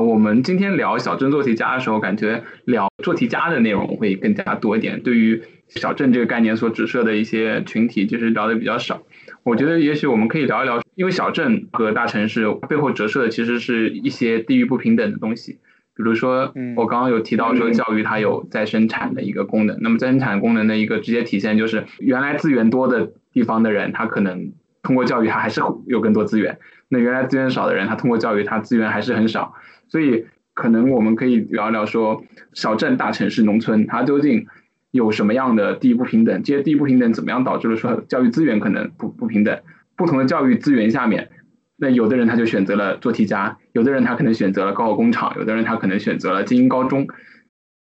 [0.00, 5.02] 我们今天聊小镇做题家的时候，感觉聊做题家的内容会更加多一点。
[5.02, 9.02] 对于小镇这个概念所指涉的一些群体，就是聊的比较少。
[9.42, 15.58] 我觉得也许我们可以聊一聊，因为小镇和大城市背后折射的其实是一些地域不平等的东西。
[15.96, 19.78] 比如说，我刚刚有提到说，教育它有再生产的一个功能。
[19.82, 26.58] 那么再生产功能的一个直接体现就是，原来资源多的地方的人，他可能通过教育，他还是有更多资源。
[26.90, 29.54] 那原来资源少的人，他通过教育，他资源还是很少。
[29.88, 32.22] 所以，可能我们可以聊聊说，
[32.52, 34.46] 小镇、大城市、农村，它究竟
[34.90, 36.42] 有什么样的地域不平等？
[36.42, 39.60] 这些地不平等怎么样导致了说教育资源可能不不平等？
[39.96, 41.30] 不同的教育资源下面。
[41.76, 47.06] 那有的人他就选择了做题家，有的人他可能选择了高考工厂，有的人他可能选择了精英高中。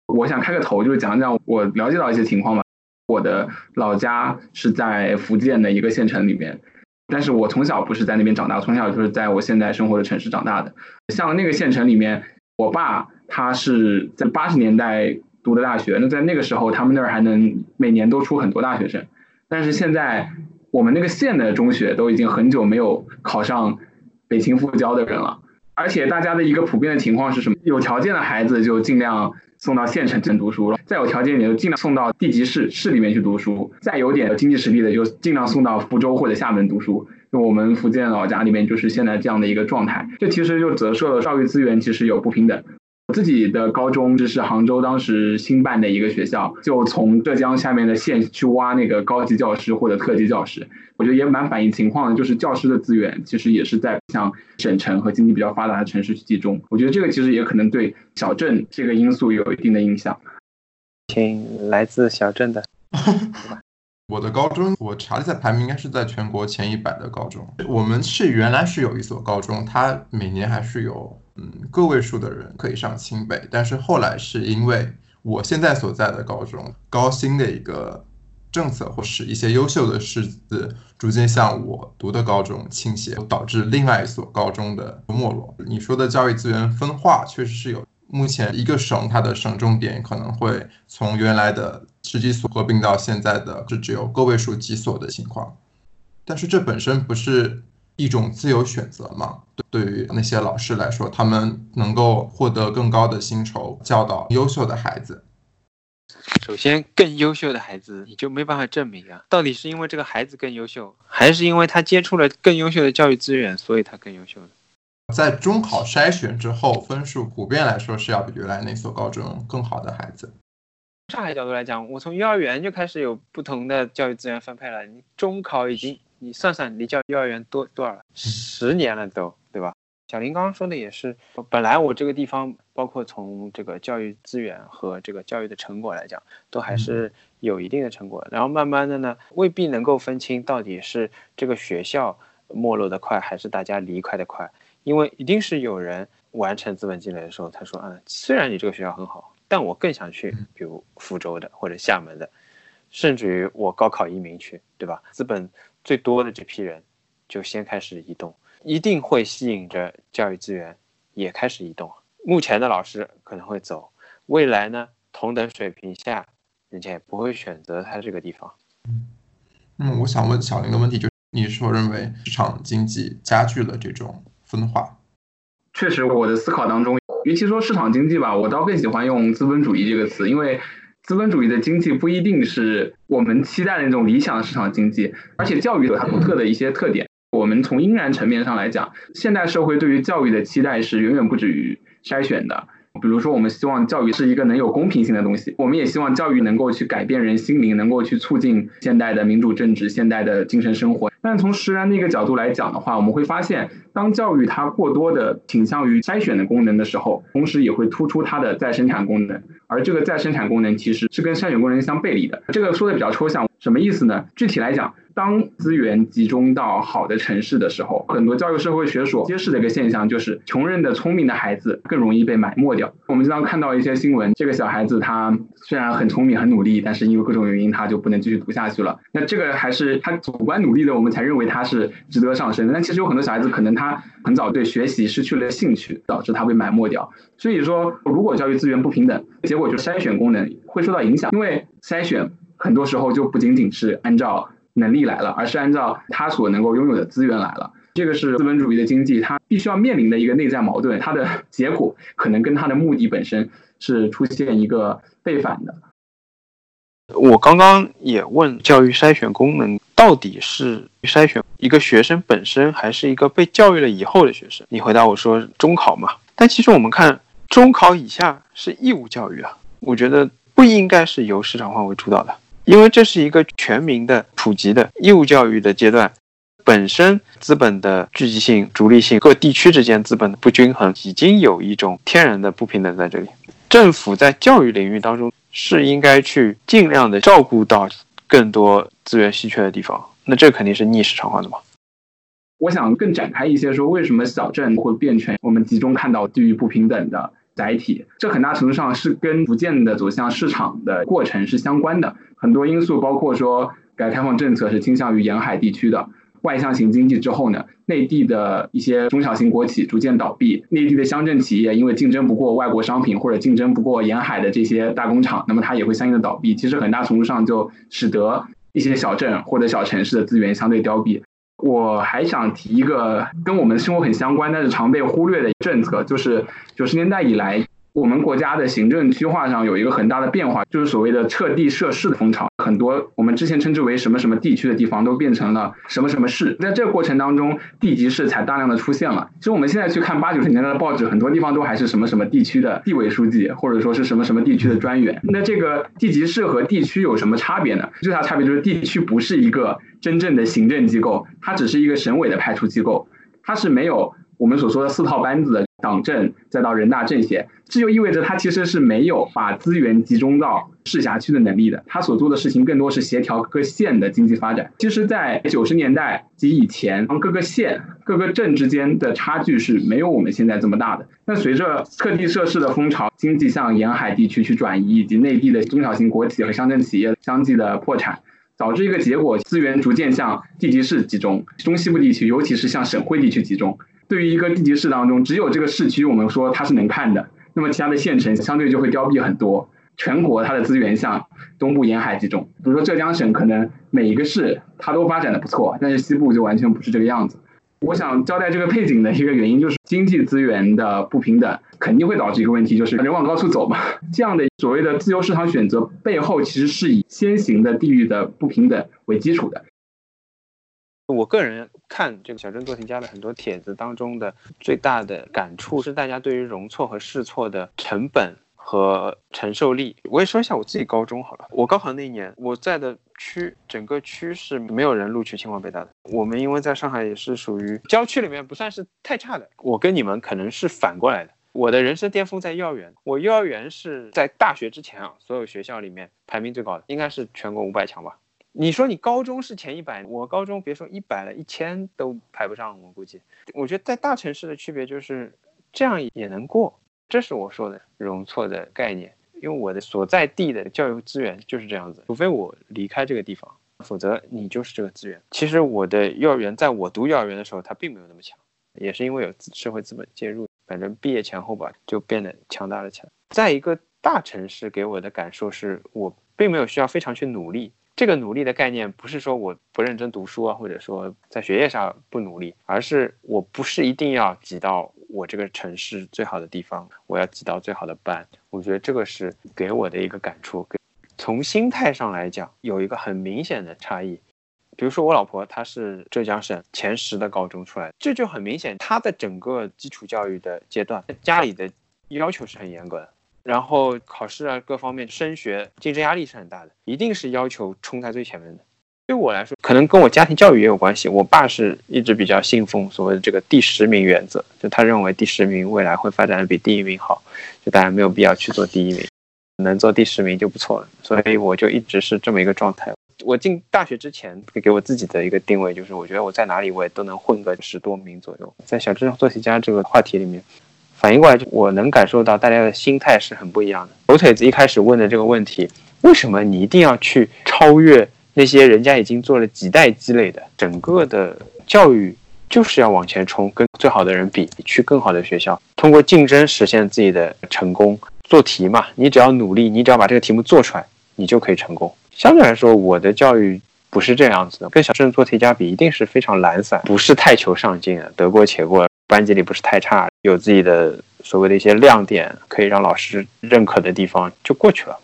[0.06, 2.62] 我想开个头，就是讲讲我了解到一些情况吧。
[3.06, 6.60] 我的老家是在福建的一个县城里面，
[7.10, 10.72] 但是我从小不是在那边长大，从小就是在我现在生活的城市长大的。
[11.08, 12.22] 像那个县城里面，
[12.56, 19.04] 我爸他是在八十年代读的大学，那在那个时候他们那儿还能每年都出很多大学生，
[19.48, 20.30] 但是现在。
[20.72, 23.78] 我们那个县的中学都已经很久没有考上
[24.28, 25.40] 北清复交的人了，
[25.74, 27.56] 而且大家的一个普遍的情况是什么？
[27.64, 37.06] 有条件的孩子就尽量送到县城读书了，再有条件点就尽量送到地级市市里面去读书，再有点经济实力的就尽量送到福州或者厦门读书。
[37.30, 42.64] 就我们福建老家里面就是现在这样的一个状态，这其实就折射了教育资源其实有不平等。
[43.10, 56.60] 自己的高中就是杭州当时新办的一个学校，就从浙江下面的县去挖那个高级教师或者特级教师，我觉得也蛮反映情况的，就是教师的资源其实也是在向省城和经济比较发达的城市去集中。
[56.70, 60.18] 我觉得这个其实也可能对小镇这个因素有一定的影响。
[61.08, 62.62] 请来自小镇的。
[64.12, 67.46] 我的高中，我查了一下排名，应该是在全国前一百的高中。
[67.68, 78.04] 我们是原来是有一所高中，它每年还是有嗯个位数的人可以上清北，但是后来是因为我现在所在的高中高薪的一个
[78.52, 85.54] 政策，或是一些优秀的师资逐渐向我读的高中倾斜，导致另外一所高中的没落。
[85.66, 87.84] 你说的教育资源分化确实是有。
[88.12, 95.56] 目前一个省它的省重点可能会从原来的十几所合并到现在的是只有个位数几所的情况，
[96.24, 97.62] 但是这本身不是
[98.00, 99.42] 一种自由选择嘛？
[99.68, 105.22] 对于那些老师来说，他们能够获得更高的薪酬，教导优秀的孩子。
[106.42, 114.48] 首先，更优秀的孩子你就没办法证明啊，到底是因为这个孩子更优秀，还是因为他接触了更优秀的教育资源，所以他更优秀呢？
[115.14, 120.32] 在中考筛选之后，分数普遍来说是要比原来那所高中更好的孩子。
[121.12, 124.86] 上海角度来讲，我从幼儿园就开始有不同的教育资源分配了。
[124.86, 128.04] 你中考已经，你算算离教幼儿园多多少了？
[128.14, 129.72] 十年了都，对吧？
[130.06, 131.16] 小林刚刚说的也是，
[131.48, 138.26] 本来我这个地方，包括从这个教育资源和这个教育的成果来讲，都还是有一定的成果。
[138.30, 144.50] 然后慢慢的呢，未必能够分清到底是这个学校没落的快，还是大家离开的快。
[144.82, 152.28] 因为一定是有人完成资本积累的时候，他说嗯，虽然你这个学校很好，但我更想去，比如福州的或者厦门的，
[152.90, 155.00] 甚至于我高考移民去，对吧？
[155.12, 155.48] 资本
[155.90, 156.84] 最多的这批人
[157.28, 158.32] 就先开始移动，
[158.62, 160.76] 一定会吸引着教育资源
[161.14, 161.90] 也开始移动。
[162.24, 163.90] 目前的老师可能会走，
[164.26, 166.24] 未来呢，同等水平下，
[166.68, 168.54] 人家也不会选择他这个地方。
[169.80, 174.22] 嗯，我想问小林的问题，就你是否认为市场经济加剧了这种？
[174.44, 174.96] 分化，
[175.74, 180.60] 确实，我的思考当中，与其说市场经济吧，我倒更喜欢用资本主义这个词，因为
[181.02, 187.06] 资本主义的经济不一定是我们期待的那种理想的市场经济，而且教育有它独特的一些特点。
[187.32, 192.68] 我们从应然层面上来讲，现代社会对于教育的期待是远远不止于筛选的，
[193.00, 201.09] 比如说，我们希望教育是一个能有公平性的东西，我们也希望教育能够去改变人心灵，能够去促进现代的民主政治、现代的精神生活。
[201.22, 212.42] 但从实然那个角度来讲的话，我们会发现，当教育它过多的倾向于筛选的功能的时候，同时也会突出它的再生产功能，而这个再生产功能其实是跟筛选功能相背离的。
[212.48, 214.24] 这个说的比较抽象，什么意思呢？
[214.34, 214.94] 具体来讲。
[215.20, 222.90] 当资源集中到好的城市的时候，很多教育社会学所揭示的一个现象就是，穷人的聪明的孩子更容易被埋没掉。
[223.06, 228.98] 我们经常看到一些新闻，这个小孩子他虽然很聪明很努力，但是因为各种原因他就不能继续读下去了。
[229.12, 232.72] 那这个还是他主观努力的，我们才认为他是值得上升的。
[232.72, 237.10] 但其实有很多小孩子可能他很早对学习失去了兴趣，导致他被埋没掉。
[237.36, 244.48] 所以说，如果教育资源不平等，结果就筛选功能会受到影响，因为筛选很多时候就不仅仅是按照。
[244.80, 247.72] 能力来了，而是按照他所能够拥有的资源来了。
[247.94, 250.98] 这个是资本主义的经济，它必须要面临的一个内在矛盾。
[251.00, 255.74] 它的结果可能跟它的目的本身是出现一个背反的。
[257.14, 264.64] 我刚刚也问，教育筛选功能到底是筛选一个学生本身，还是一个被教育了以后的学生？
[264.70, 266.10] 你回答我说中考嘛。
[266.36, 272.32] 但其实我们看中考以下是义务教育啊，我觉得不应该是由市场化为主导的。
[272.70, 276.12] 因为这是一个全民的普及的义务教育的阶段，
[276.64, 283.26] 本身资本的聚集性、逐利性，各地区之间资本的不均衡，已经有一种天然的不平等在这里。
[283.68, 287.88] 政府在教育领域当中是应该去尽量的照顾到
[288.28, 291.58] 更多资源稀缺的地方，那这肯定是逆市场化的嘛。
[292.58, 297.32] 我想更展开一些说，为什么小镇会变成我们集中看到地域不平等的？
[297.54, 302.16] 载体，这很大程度上是跟逐渐的走向市场的过程是相关的。
[302.36, 306.08] 很多因素包括说，改革开放政策是倾向于沿海地区的
[306.42, 316.54] 外向型经济之后呢，内地的一些中小型国企逐渐倒闭，内地的乡镇企业因为竞争不过外国商品或者竞争不过沿海的这些大工厂，那么它也会相应的倒闭。
[316.54, 321.20] 其实很大程度上就使得一些小镇或者小城市的资源相对凋敝。
[321.62, 326.44] 我还想提一个跟我们生活很相关，但是常被忽略的政策，就是
[326.74, 327.66] 九十年代以来。
[327.92, 332.48] 我们国家的行政区划上有一个很大的变化，就是所谓的撤地设市的风潮。
[332.62, 336.56] 很多我们之前称之为什么什么地区的地方，都变成了什么什么市。
[336.60, 339.28] 在这个过程当中，地级市才大量的出现了。
[339.40, 345.20] 其实我们现在去看八九十年代的报纸，很多地方都还是什么什么地区的地委书记，或者说是什么什么地区的专员。
[345.24, 347.88] 那这个地级市和地区有什么差别呢？
[348.02, 353.08] 最大差别就是地区不是一个真正的行政机构，它只是一个省委的派出机构，
[353.42, 355.66] 它是没有我们所说的四套班子的。
[355.80, 361.82] 党政再到人大政协，这就意味着他其实是没有把资源集中到市辖区的能力的。
[361.86, 364.72] 他所做的事情更多是协调各县的经济发展。
[364.78, 371.06] 其实，在九十年代及以前，各个县、各个镇之间的差距是没有我们现在这么大的。
[371.24, 378.18] 那随着特地设市的风潮，经济向沿海地区去转移，以及内地的中小型国企和乡镇企业相继的破产，
[378.56, 383.78] 导致一个结果：资源逐渐向地级市集中，中西部地区，尤其是向省会地区集中。
[384.10, 389.70] 对于一个地级市当中，只有这个市区我们说它是能看的，那么其他的县城相对就会凋敝很多。
[389.96, 391.26] 全国它的资源向
[391.60, 397.38] 东部沿海集中，比如说浙江省，可能每一个市它都发展的不错，但是西部就完全不是这个样子。
[397.82, 403.78] 我想交代这个背景的一个原因，就是经济资源的不平等肯定会导致一个问题，就是人往高处走嘛。
[404.12, 409.64] 这样的所谓的自由市场选择背后，其实是以先行的地域的不平等为基础的。
[411.10, 419.96] 我个人看这个小镇做题家的很多帖子当中的最大的感触是，大家对于容错和试错的成本和承受力。
[420.10, 425.90] 我也说一下我自己高中好了，我高考那一年我在的区，整个区是没有人录取清华北大的。
[426.04, 429.48] 我们因为在上海也是属于郊区里面不算是太差的。
[429.58, 438.18] 我跟你们可能是反过来的，我的人生巅峰在幼儿园，我幼儿园是在大学之前啊，所有学校里面排名最高的，应该是全国五百强吧。
[438.52, 442.80] 你说你高中是前一百，我高中别说一百了，一千都排不上。
[442.82, 443.20] 我估计，
[443.54, 445.32] 我觉得在大城市的区别就是
[445.72, 446.76] 这样也能过，
[447.08, 449.14] 这是我说的容错的概念。
[449.40, 455.18] 因为我的所在地的教育资源就是这样子，除非我离开这个地方，否则你就是这个资源。
[455.30, 458.38] 其实我的幼儿园在我读幼儿园的时候，它并没有那么强，
[458.74, 463.08] 也是因为有社会资本介入，反正毕业前后吧，就变得强大了起来。
[463.30, 467.72] 在一个大城市给我的感受是我并没有需要非常去努力。
[468.00, 478.26] 这个努力的概念不是说我不认真读书啊，或者说在学业上不努力，而是我不是一定要挤到我这个城市最好的地方，我要挤到最好的班。
[478.48, 480.66] 我觉得这个是给我的一个感触。
[481.18, 484.18] 从心态上来讲，有一个很明显的差异。
[484.78, 491.70] 比如说我老婆她是浙江省前十的高中出来，这就很明显，她的整个基础教育的阶段，家里的
[492.08, 493.12] 要求是很严格的，
[493.50, 498.62] 然后考试啊各方面升学竞争压力是很大的，一定是要求冲在最前面的。
[499.08, 501.08] 对我来说，可能跟我家庭教育也有关系。
[501.08, 507.20] 我爸是一直比较信奉所谓的这个第十名原则，就他认为第十名未来会发展的比第一名好，
[507.64, 509.04] 就大家没有必要去做第一名，
[509.56, 510.88] 能做第十名就不错了。
[511.02, 512.92] 所以我就一直是这么一个状态。
[513.24, 518.54] 我进大学之前给我自己的一个定位就是，我觉得我在哪里我也都能混个十多名左右。
[518.64, 520.40] 在小镇做题家这个话题里面，
[521.00, 523.92] 反应过来就，我能感受到大家的心态是很不一样的。
[524.06, 525.66] 狗腿子一开始问的这个问题，
[526.02, 528.06] 为什么你一定要去超越？
[528.34, 531.36] 那些人家已经做了几代积累的，整个的
[531.66, 532.14] 教育
[532.48, 537.98] 就是要往前冲，跟最好的人比，去更好的学校，通过竞争实现自己的成功。
[538.22, 540.84] 做题嘛，你只要努力，你只要把这个题目做出来，
[541.16, 541.92] 你就可以成功。
[542.12, 554.98] 相对来说，我的教育不是这样子的，跟小镇做题家比，一定是非常懒散，不是太求上进的，得过且过，班级里不是太差，有自己的所谓的一些亮点，可以让老师认可的地方就过去了。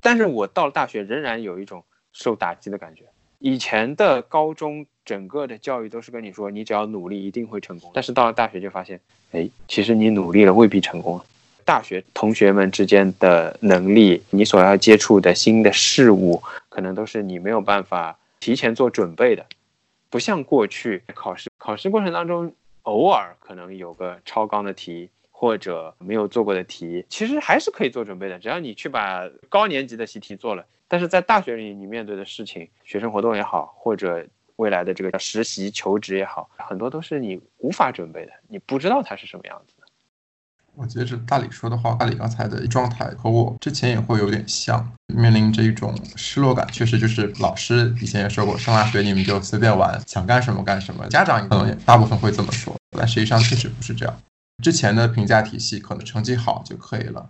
[0.00, 1.84] 但是我到了大学，仍然有一种。
[2.12, 3.04] 受打击的感觉。
[3.38, 7.88] 以前的高中整个的教育都是跟你说，你只要努力一定会成功。
[7.94, 9.00] 但是到了大学就发现，
[9.30, 11.20] 哎，其实你努力了未必成功。
[11.64, 19.46] 大学同学们之间的能力，你所要接触的新的事物，可能都是你没有办法提前做准备的。
[20.10, 22.52] 不像过去考试，考试过程当中
[22.82, 28.38] 偶尔可能有个超纲的题或者没有做过的题，其实还是可以做准备的。
[28.38, 30.66] 只要你去把高年级的习题做了。
[30.86, 34.26] 但是在大学里，你面对的事情，学生活动也好，或者
[34.56, 39.74] 未来的这个实习求职也好，很多都是你无法准备的，你不知道它是什么样子。
[40.74, 46.66] 我觉得大理说的话，大理刚才的状态和我之前也会有点像，面临着一种失落感。
[46.72, 51.06] 确实，就是老师以前也说过，上大学你们就随便玩，想干什么干什么。
[51.08, 54.16] 家长可能也大部分会这么说，但实际上确实不是这样。
[54.62, 57.28] 之前的评价体系可能成绩好就可以了。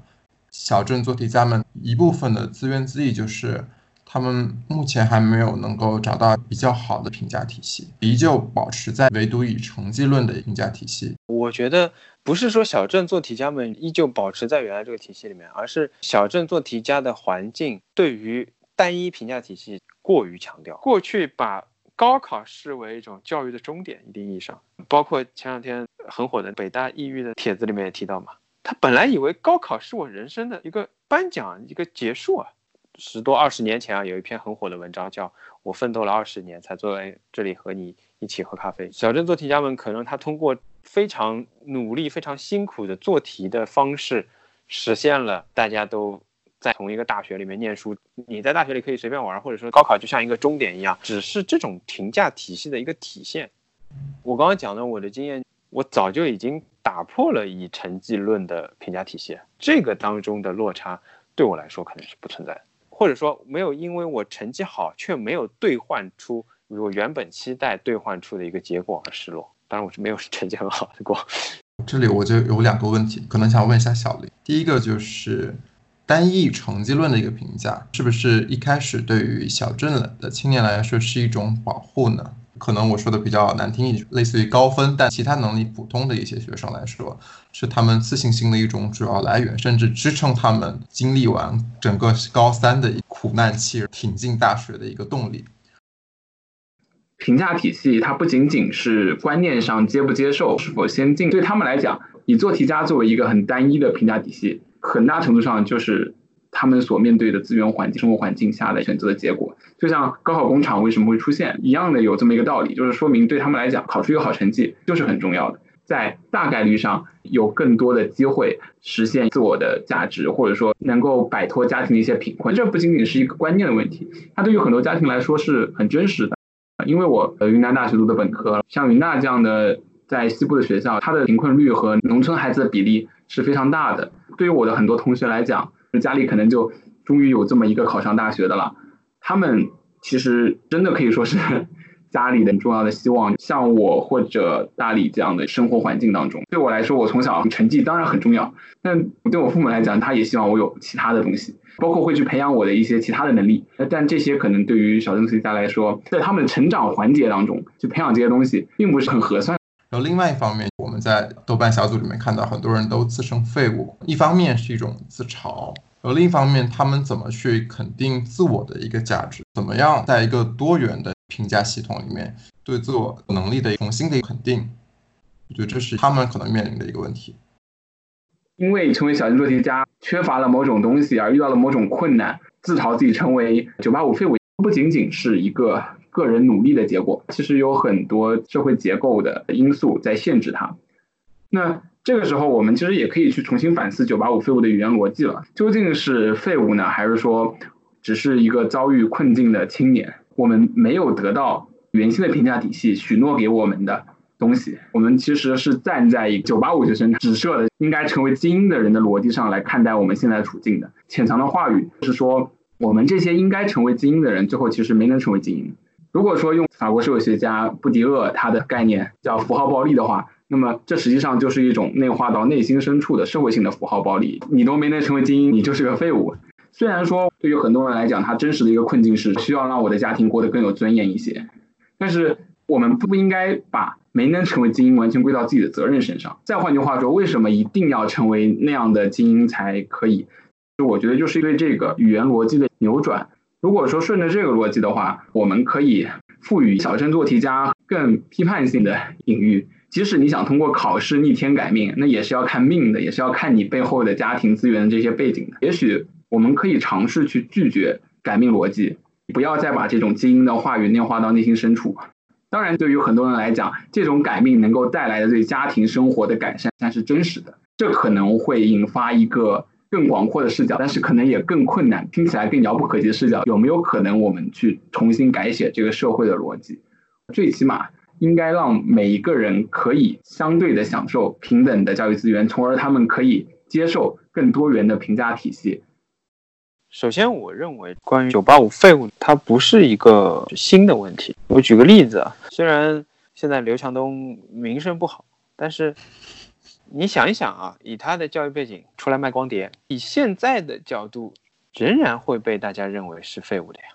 [0.51, 3.65] 小镇做题家们一部分的自怨自艾，就是
[4.13, 11.15] 他们目前还没有能够找到比较好的评价体系，依旧保持在唯独以成绩论的评价体系。
[11.27, 11.93] 我觉得
[12.25, 20.77] 不是说小镇做题家们依旧保持在原来这个体系里面，而是小镇做题家的环境对于单一评价体系过于强调。
[20.79, 21.63] 过去把
[21.95, 28.33] 高考视为一种教育的终点，一定意义上，包括前两天很火的北大抑郁的帖子里面也提到嘛。
[28.65, 32.49] 他本来以为高考是我人生的一个颁奖，一个结束啊。
[33.01, 35.27] 十多二十年前啊，有一篇很火的文章，叫
[35.63, 38.89] 《我奋斗了二十年才坐在这里和你一起喝咖啡》。
[38.93, 44.29] 小镇做题家们可能他通过非常努力、非常辛苦的做题的方式，
[44.69, 46.21] 实现了大家都
[46.61, 47.97] 在同一个大学里面念书。
[48.15, 53.51] 你在大学里可以随便玩，或者说高考就像一个终点一样，只是这种评价体系的一个体现。
[54.23, 56.63] 我刚刚讲的我的经验，我早就已经。
[56.83, 60.99] 打破了以成绩论的评价体系，这个当中的落差
[61.35, 62.63] 对我来说可能是不存在的，
[63.01, 69.51] 或者说没有因为我成绩好却没有兑换出我原本期待兑换出的一个结果而失落。
[69.69, 71.19] 当然我是没有 成绩很好的过。
[71.87, 74.31] 这里我就有两个问题，可能想问一下小林。
[74.45, 75.57] 第一个就是
[76.05, 82.35] 单一成绩论的一个评价，是不是一开始对于小镇的青年来说是一种保护呢？
[82.61, 87.19] 可能我说的比较难听一点，类似于高分，但其他能力普通的一些学生来说，
[87.53, 95.47] 是他们自信心的一种主要来源，甚至支撑他们经历完整个高三的苦难期，挺进大学的一个动力。
[97.17, 106.15] 评价体系它不仅仅是观念上接不接受、是否先进，对他们来讲，以做题家作为一个很单一的评价体系，很大程度上就是。
[106.51, 122.55] 他们所面对的资源环境、生活环境下的选择的结果，就像高考工厂为什么会出现一样的，有这么一个道理，就是说明对他们来讲，考出一个好成绩就是很重要的，在大概率上有更多的机会实现自我的价值，或者说能够摆脱家庭的一些贫困。
[122.55, 126.37] 这不仅仅是一个观念的问题，它对于很多家庭来说是很真实的。
[126.87, 134.11] 因为我呃云南大学读的本科，像云大这样的在西部的学校，它的贫困率和农村孩子的比例是非常大的。
[134.39, 136.71] 对于我的很多同学来讲，家里可能就
[137.05, 138.77] 终于有这么一个考上大学的了，
[139.21, 139.69] 他们
[140.03, 141.37] 其实真的可以说是
[142.11, 143.35] 家里的重要的希望。
[143.39, 153.65] 像我或者大理这样的生活环境当中，对我来说，我从小成绩当然很重要，但对我父母来讲，他也希望我有其他的东西，包括会去培养我的一些其他的能力。
[153.89, 159.60] 但这些可能对于小镇学家来说，在他们的成长环节当中去培养这些东西，并不是很合算。
[159.91, 169.43] 然后另外一方面，我们在豆瓣小组里面看到很多人都自称废物，一方面是一种自嘲，而另一方面，他们怎么去肯定自我的一个价值？
[169.53, 174.71] 怎么样在一个多元的评价系统里面对自我能力的重新的肯定？
[175.49, 177.35] 我觉得这是他们可能面临的一个问题。
[178.55, 190.77] 因为成为小镇做题家缺乏了某种东西而遇到了某种困难，自嘲自己成为九八五废物，不仅仅是一个个人努力的结果，其实有很多社会结构的因素在限制他。
[191.49, 197.57] 那这个时候，我们其实也可以去重新反思九八五废物的语言逻辑了，究竟是废物呢，还是说
[198.03, 200.15] 只是一个遭遇困境的青年？
[200.37, 204.05] 我们没有得到原先的评价体系许诺给我们的。
[204.39, 210.91] 东西，我们其实是站在九八五学生指设的应该成为精英的人的逻辑上来看待我们现在的处境的。
[211.09, 215.75] 潜藏的话语是说，我们这些应该成为精英的人，最后其实没能成为精英。
[216.13, 224.43] 如果说用法国社会学家布迪厄他的概念叫符号暴力的话，那么这实际上就是一种内化到内心深处的社会性的符号暴力。
[224.51, 226.35] 你都没能成为精英，你就是个废物。
[226.73, 231.47] 虽然说对于很多人来讲，他真实的一个困境是需要让我的家庭过得更有尊严一些，
[231.99, 233.97] 但是我们不应该把。
[234.13, 236.41] 没能成为精英，完全归到自己的责任身上。
[236.43, 240.27] 再换句话说，为什么一定要成为那样的精英才可以？
[240.77, 243.29] 就我觉得，就是对这个语言逻辑的扭转。
[243.61, 246.09] 如果说顺着这个逻辑的话，我们可以
[246.41, 249.69] 赋予小镇做题家更批判性的隐喻。
[249.91, 255.57] 即使你想通过考试逆天改命，那也是要看命的，也是要看你背后的家庭资源这些背景的。
[255.61, 258.97] 也许我们可以尝试去拒绝改命逻辑，
[259.35, 261.97] 不要再把这种精英的话语内化到内心深处。
[262.49, 273.43] 当然，对于很多人来讲，这种改命能够带来的对家庭生活的改善，但是真实的，这可能会引发一个更广阔的视角，但是可能也更困难，听起来更遥不可及的视角。
[273.45, 276.81] 有没有可能我们去重新改写这个社会的逻辑？
[277.35, 277.89] 最起码
[278.19, 285.83] 应该让每一个人可以相对的享受平等的教育资源，从而他们可以接受更多元的评价体系。
[286.89, 291.35] 首先，我认为关于“九八五废物”，它不是一个新的问题。
[291.47, 295.25] 我举个例子啊，虽然现在刘强东名声不好，
[295.55, 295.95] 但是
[296.93, 301.33] 你想一想啊，以他的教育背景出来卖光碟，以现在的角度，
[301.73, 303.87] 仍然会被大家认为是废物的呀。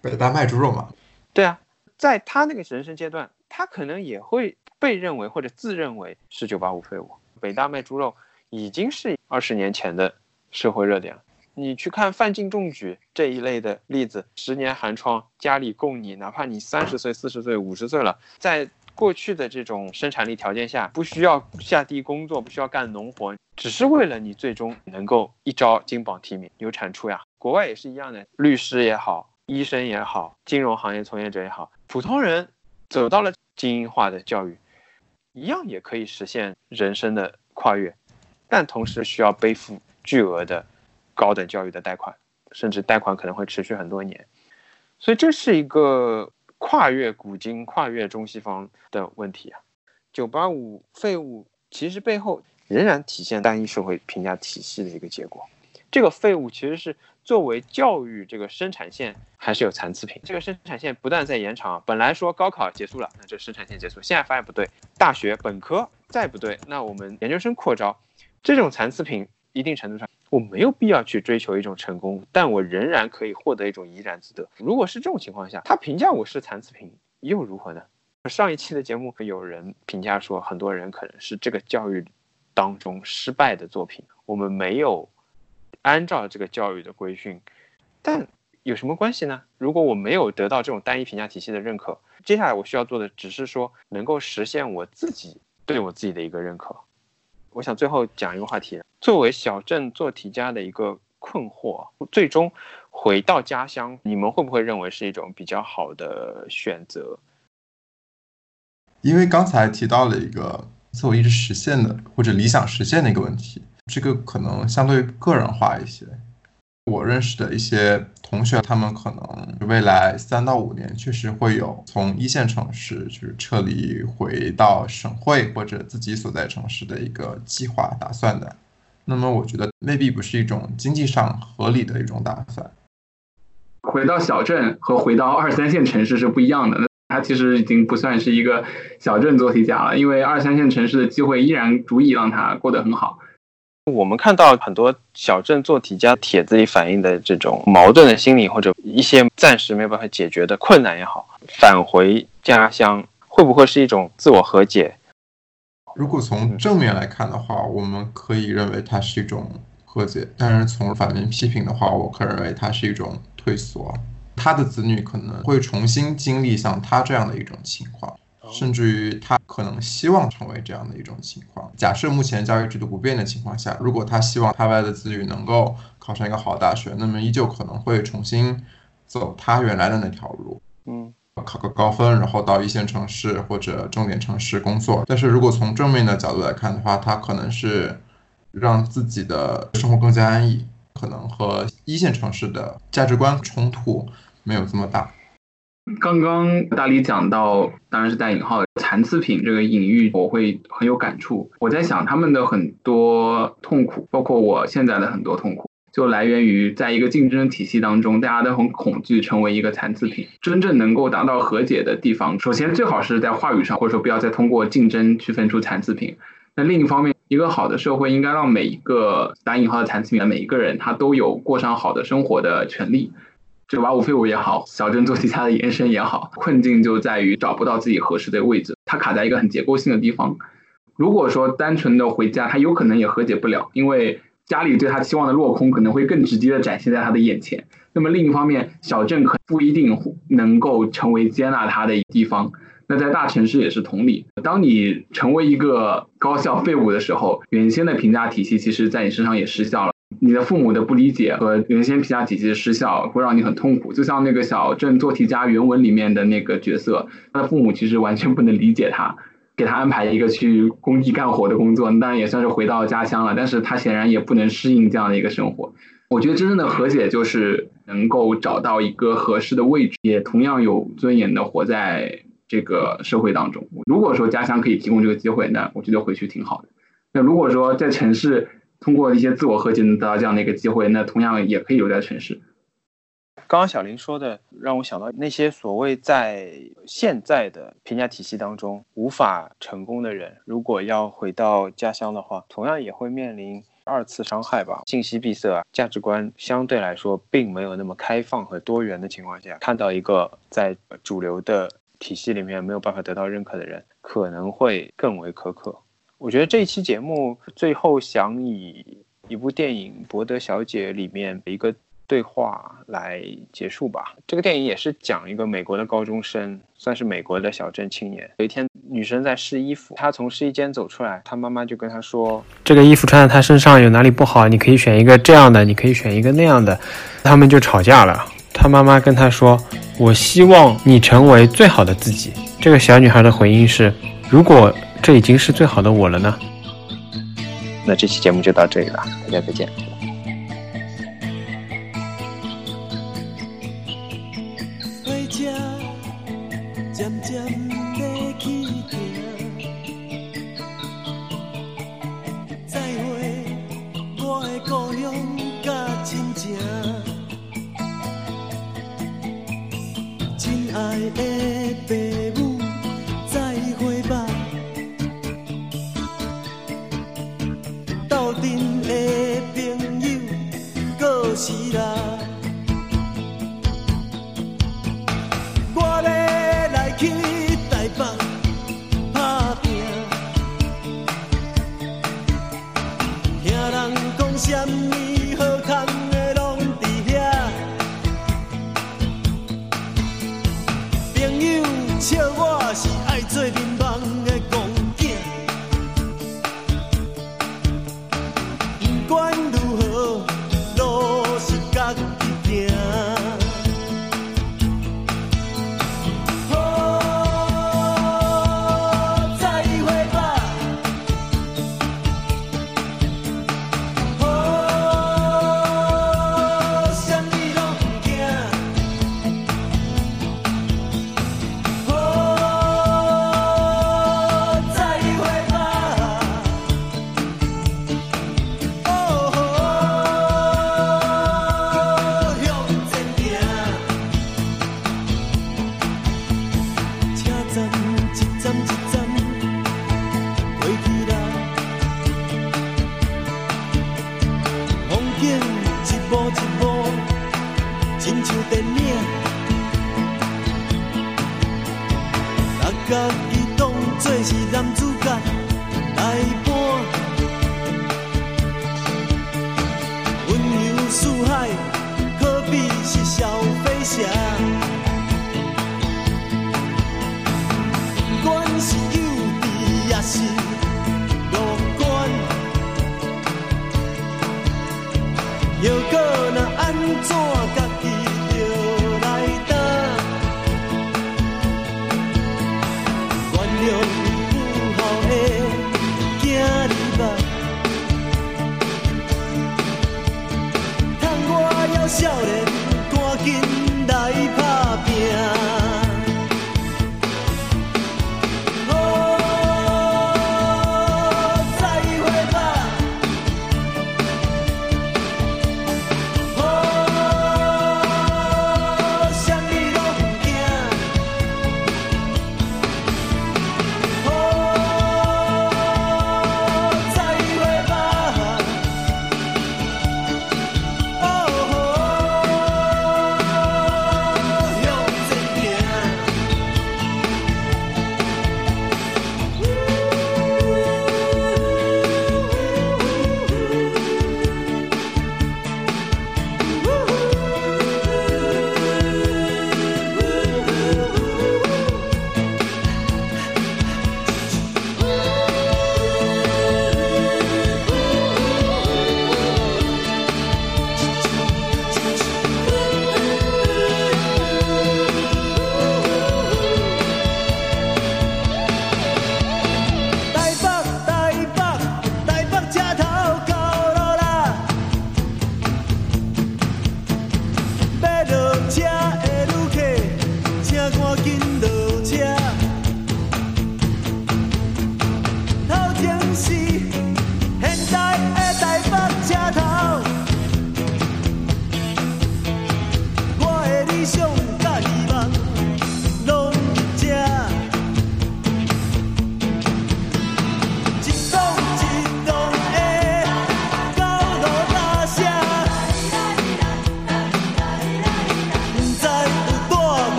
[0.00, 0.88] 北大卖猪肉嘛？
[1.34, 1.60] 对啊，
[1.98, 7.10] 在他那个人生阶段，他可能也会被认为或者自认为是“九八五废物”。
[7.38, 8.16] 北大卖猪肉
[8.48, 10.14] 已经是二十年前的
[10.50, 11.22] 社会热点了。
[11.54, 27.22] 你去看范进中举这一类的例子，十年寒窗，家里供你，哪怕你三十岁、四十岁、五十岁了，在过去的这种生产力条件下，不需要下地工作，不需要干农活，只是为了你最终能够一朝金榜题名，有产出呀。
[27.38, 32.48] 国外也是一样的，律师也好，医生也好，金融行业从业者也好，普通人
[32.88, 34.58] 走到了精英化的教育，
[35.32, 37.94] 一样也可以实现人生的跨越，
[38.48, 40.66] 但同时需要背负巨额的。
[41.14, 42.14] 高等教育的贷款，
[42.52, 44.24] 甚至贷款可能会持续很多年，
[45.00, 49.60] 所以这是一个跨越古今、跨越中西方的问题啊。
[50.12, 55.48] 九八五废物其实背后仍然体现单一社会评价体系的一个结果。
[55.90, 56.94] 这个废物其实是
[57.24, 60.20] 作为教育这个生产线还是有残次品。
[60.24, 67.98] 这个生产线不断在延长，本来说高考结束了，那这生产线结束，现在发现不对，大学本科再不对，那我们研究生扩招，
[68.42, 69.26] 这种残次品
[69.58, 70.08] 一定程度上。
[70.30, 74.48] 我没有必要去追求一种成功，但我仍然可以获得一种怡然自得。
[74.58, 77.82] 如果是这种情况下，他评价我是残次品又如何呢？
[78.28, 82.04] 上一期的节目有人评价说，很多人可能是这个教育
[82.54, 84.04] 当中失败的作品。
[84.26, 85.08] 我们没有
[85.82, 87.40] 按照这个教育的规训，
[88.02, 88.28] 但
[88.64, 89.42] 有什么关系呢？
[89.56, 96.76] 如果我没有得到这种单一评价体系的认可，接下来我需要做的只是说能够实现我自己对我自己的一个认可。
[97.52, 102.50] 我想最后讲一个话题，作为小镇做题家的一个困惑，最终
[102.90, 107.18] 回到家乡，你们会不会认为是一种比较好的选择？
[109.02, 116.06] 因为刚才提到了一个自我意识实现的或者理想实现的一个问题，这个可能相对个人化一些。
[116.86, 128.56] 我认识的一些同学，他们可能未来三到五年确实会有从一线城市就是撤离回到省会或者自己所在城市的一个计划打算的。
[129.10, 132.70] 那么我觉得未必不是一种经济上合理的一种打算。
[133.80, 136.78] 回到小镇和回到二三线城市是不一样的。
[136.78, 138.62] 那他其实已经不算是一个
[139.00, 143.18] 小镇做题家了，因为二三线城市的机会依然足以让他过得很好。
[143.90, 154.97] 我们看到很多小镇做题家帖子里反映的这种矛盾的心理，或者一些暂时没有办法解决的困难也好，返回家乡会不会是一种自我和解？
[155.98, 159.50] 如果从正面来看的话，我们可以认为它是一种
[159.84, 163.92] 和解；但是从反面批评的话，我可认为它是一种退缩。
[164.36, 168.16] 他的子女可能会重新经历像他这样的一种情况。
[168.50, 171.70] 甚至于他可能希望成为这样的一种情况。
[171.76, 178.64] 假设目前教育制度不变的情况下，如果他希望他外的子女能够考上一个好大学，那么依旧可能会重新
[179.06, 180.62] 走他原来的那条路。
[180.86, 181.12] 嗯，
[181.42, 185.04] 考个高分，然后到一线城市或者重点城市工作。
[185.06, 187.98] 但是如果从正面的角度来看的话，他可能是
[188.52, 194.06] 让自己的生活更加安逸，可能和一线城市的价值观冲突
[194.42, 195.12] 没有这么大。
[196.00, 201.50] 刚刚大理讲到，当然是带引号的残次品这个隐喻，我会很有感触。
[201.60, 205.67] 我在想他们的很多痛苦，包括我现在的很多痛苦，
[205.98, 210.28] 就来源于在一个竞争体系当中，大家都很恐惧成为一个残次品。
[210.40, 216.16] 真正能够达到和解的地方，首先最好是在话语上，或者说不要再通过竞争区分出残次品。
[216.54, 223.10] 那另一方面，一个好的社会应该让每一个打引号的残次品的每一个人，他都有过上好的生活的权利。
[223.66, 230.36] 这瓦五废物也好，小镇做题家的延伸也好，困境就在于找不到自己合适的位置，他卡在一个很结构性的地方。
[230.94, 237.66] 如果说单纯的回家，他有可能也和解不了，因为家里对他期望的落空可能会更直接的展现在他的眼前。
[237.92, 239.96] 那么另一方面，小镇可不一定
[240.28, 242.50] 能够成为接纳他的地方。
[242.86, 249.92] 那在大城市也是同理，当你成为一个高校废物的时候，原先的评价体系其实在你身上也失效了。
[250.20, 253.92] 你的父母的不理解和原先评价体系的失效，会让你很痛苦。
[253.92, 259.14] 就像那个小镇做题家原文里面的那个角色，他的父母其实完全不能理解他，
[259.58, 263.34] 给他安排一个去工地干活的工作，当然也算是回到家乡了。
[263.36, 265.74] 但是他显然也不能适应这样的一个生活。
[266.08, 273.66] 我觉得真正的和解就是能够找到一个合适的位置，也同样有尊严的活在这个社会当中。
[273.84, 276.68] 如果说家乡可以提供这个机会，那我觉得回去挺好的。
[277.12, 278.48] 那如果说在城市，
[278.80, 282.40] 通过一些自我和解能得到这样的一个机会，那同样也可以留在城市。
[283.48, 286.52] 刚刚小林说的让我想到，那些所谓在
[286.86, 294.82] 现在的评价体系当中无法成功的人，如果要回到家乡的话，同样也会面临二次伤害吧。
[294.84, 305.74] 信息闭塞啊，价值观相对来说并没有那么开放和多元的情况下，看到一个在主流的体系里面没有办法得到认可的人，可能会更为苛刻。
[306.18, 311.74] 我觉得这一期节目最后想以一部电影《博德小姐》里面一个
[312.08, 314.14] 对话来结束吧。
[314.26, 318.28] 这个电影也是讲一个美国的高中生，算是美国的小镇青年。
[318.38, 324.48] 有一天，女生在试衣服，她从试衣间走出来，她妈妈就跟她说：“这个衣服穿在她身上有哪里不好？
[324.48, 326.76] 你可以选一个这样的，你可以选一个那样的。”
[327.22, 328.24] 他们就吵架了。
[328.52, 329.56] 她妈妈跟她说
[330.00, 333.94] ：“我希望你成为最好的自己。”这个小女孩的回应是
[334.28, 336.36] ：“如果。”这已经是最好的我了呢。
[337.86, 339.87] 那这期节目就到这里了，大家再见。
[361.10, 361.57] day.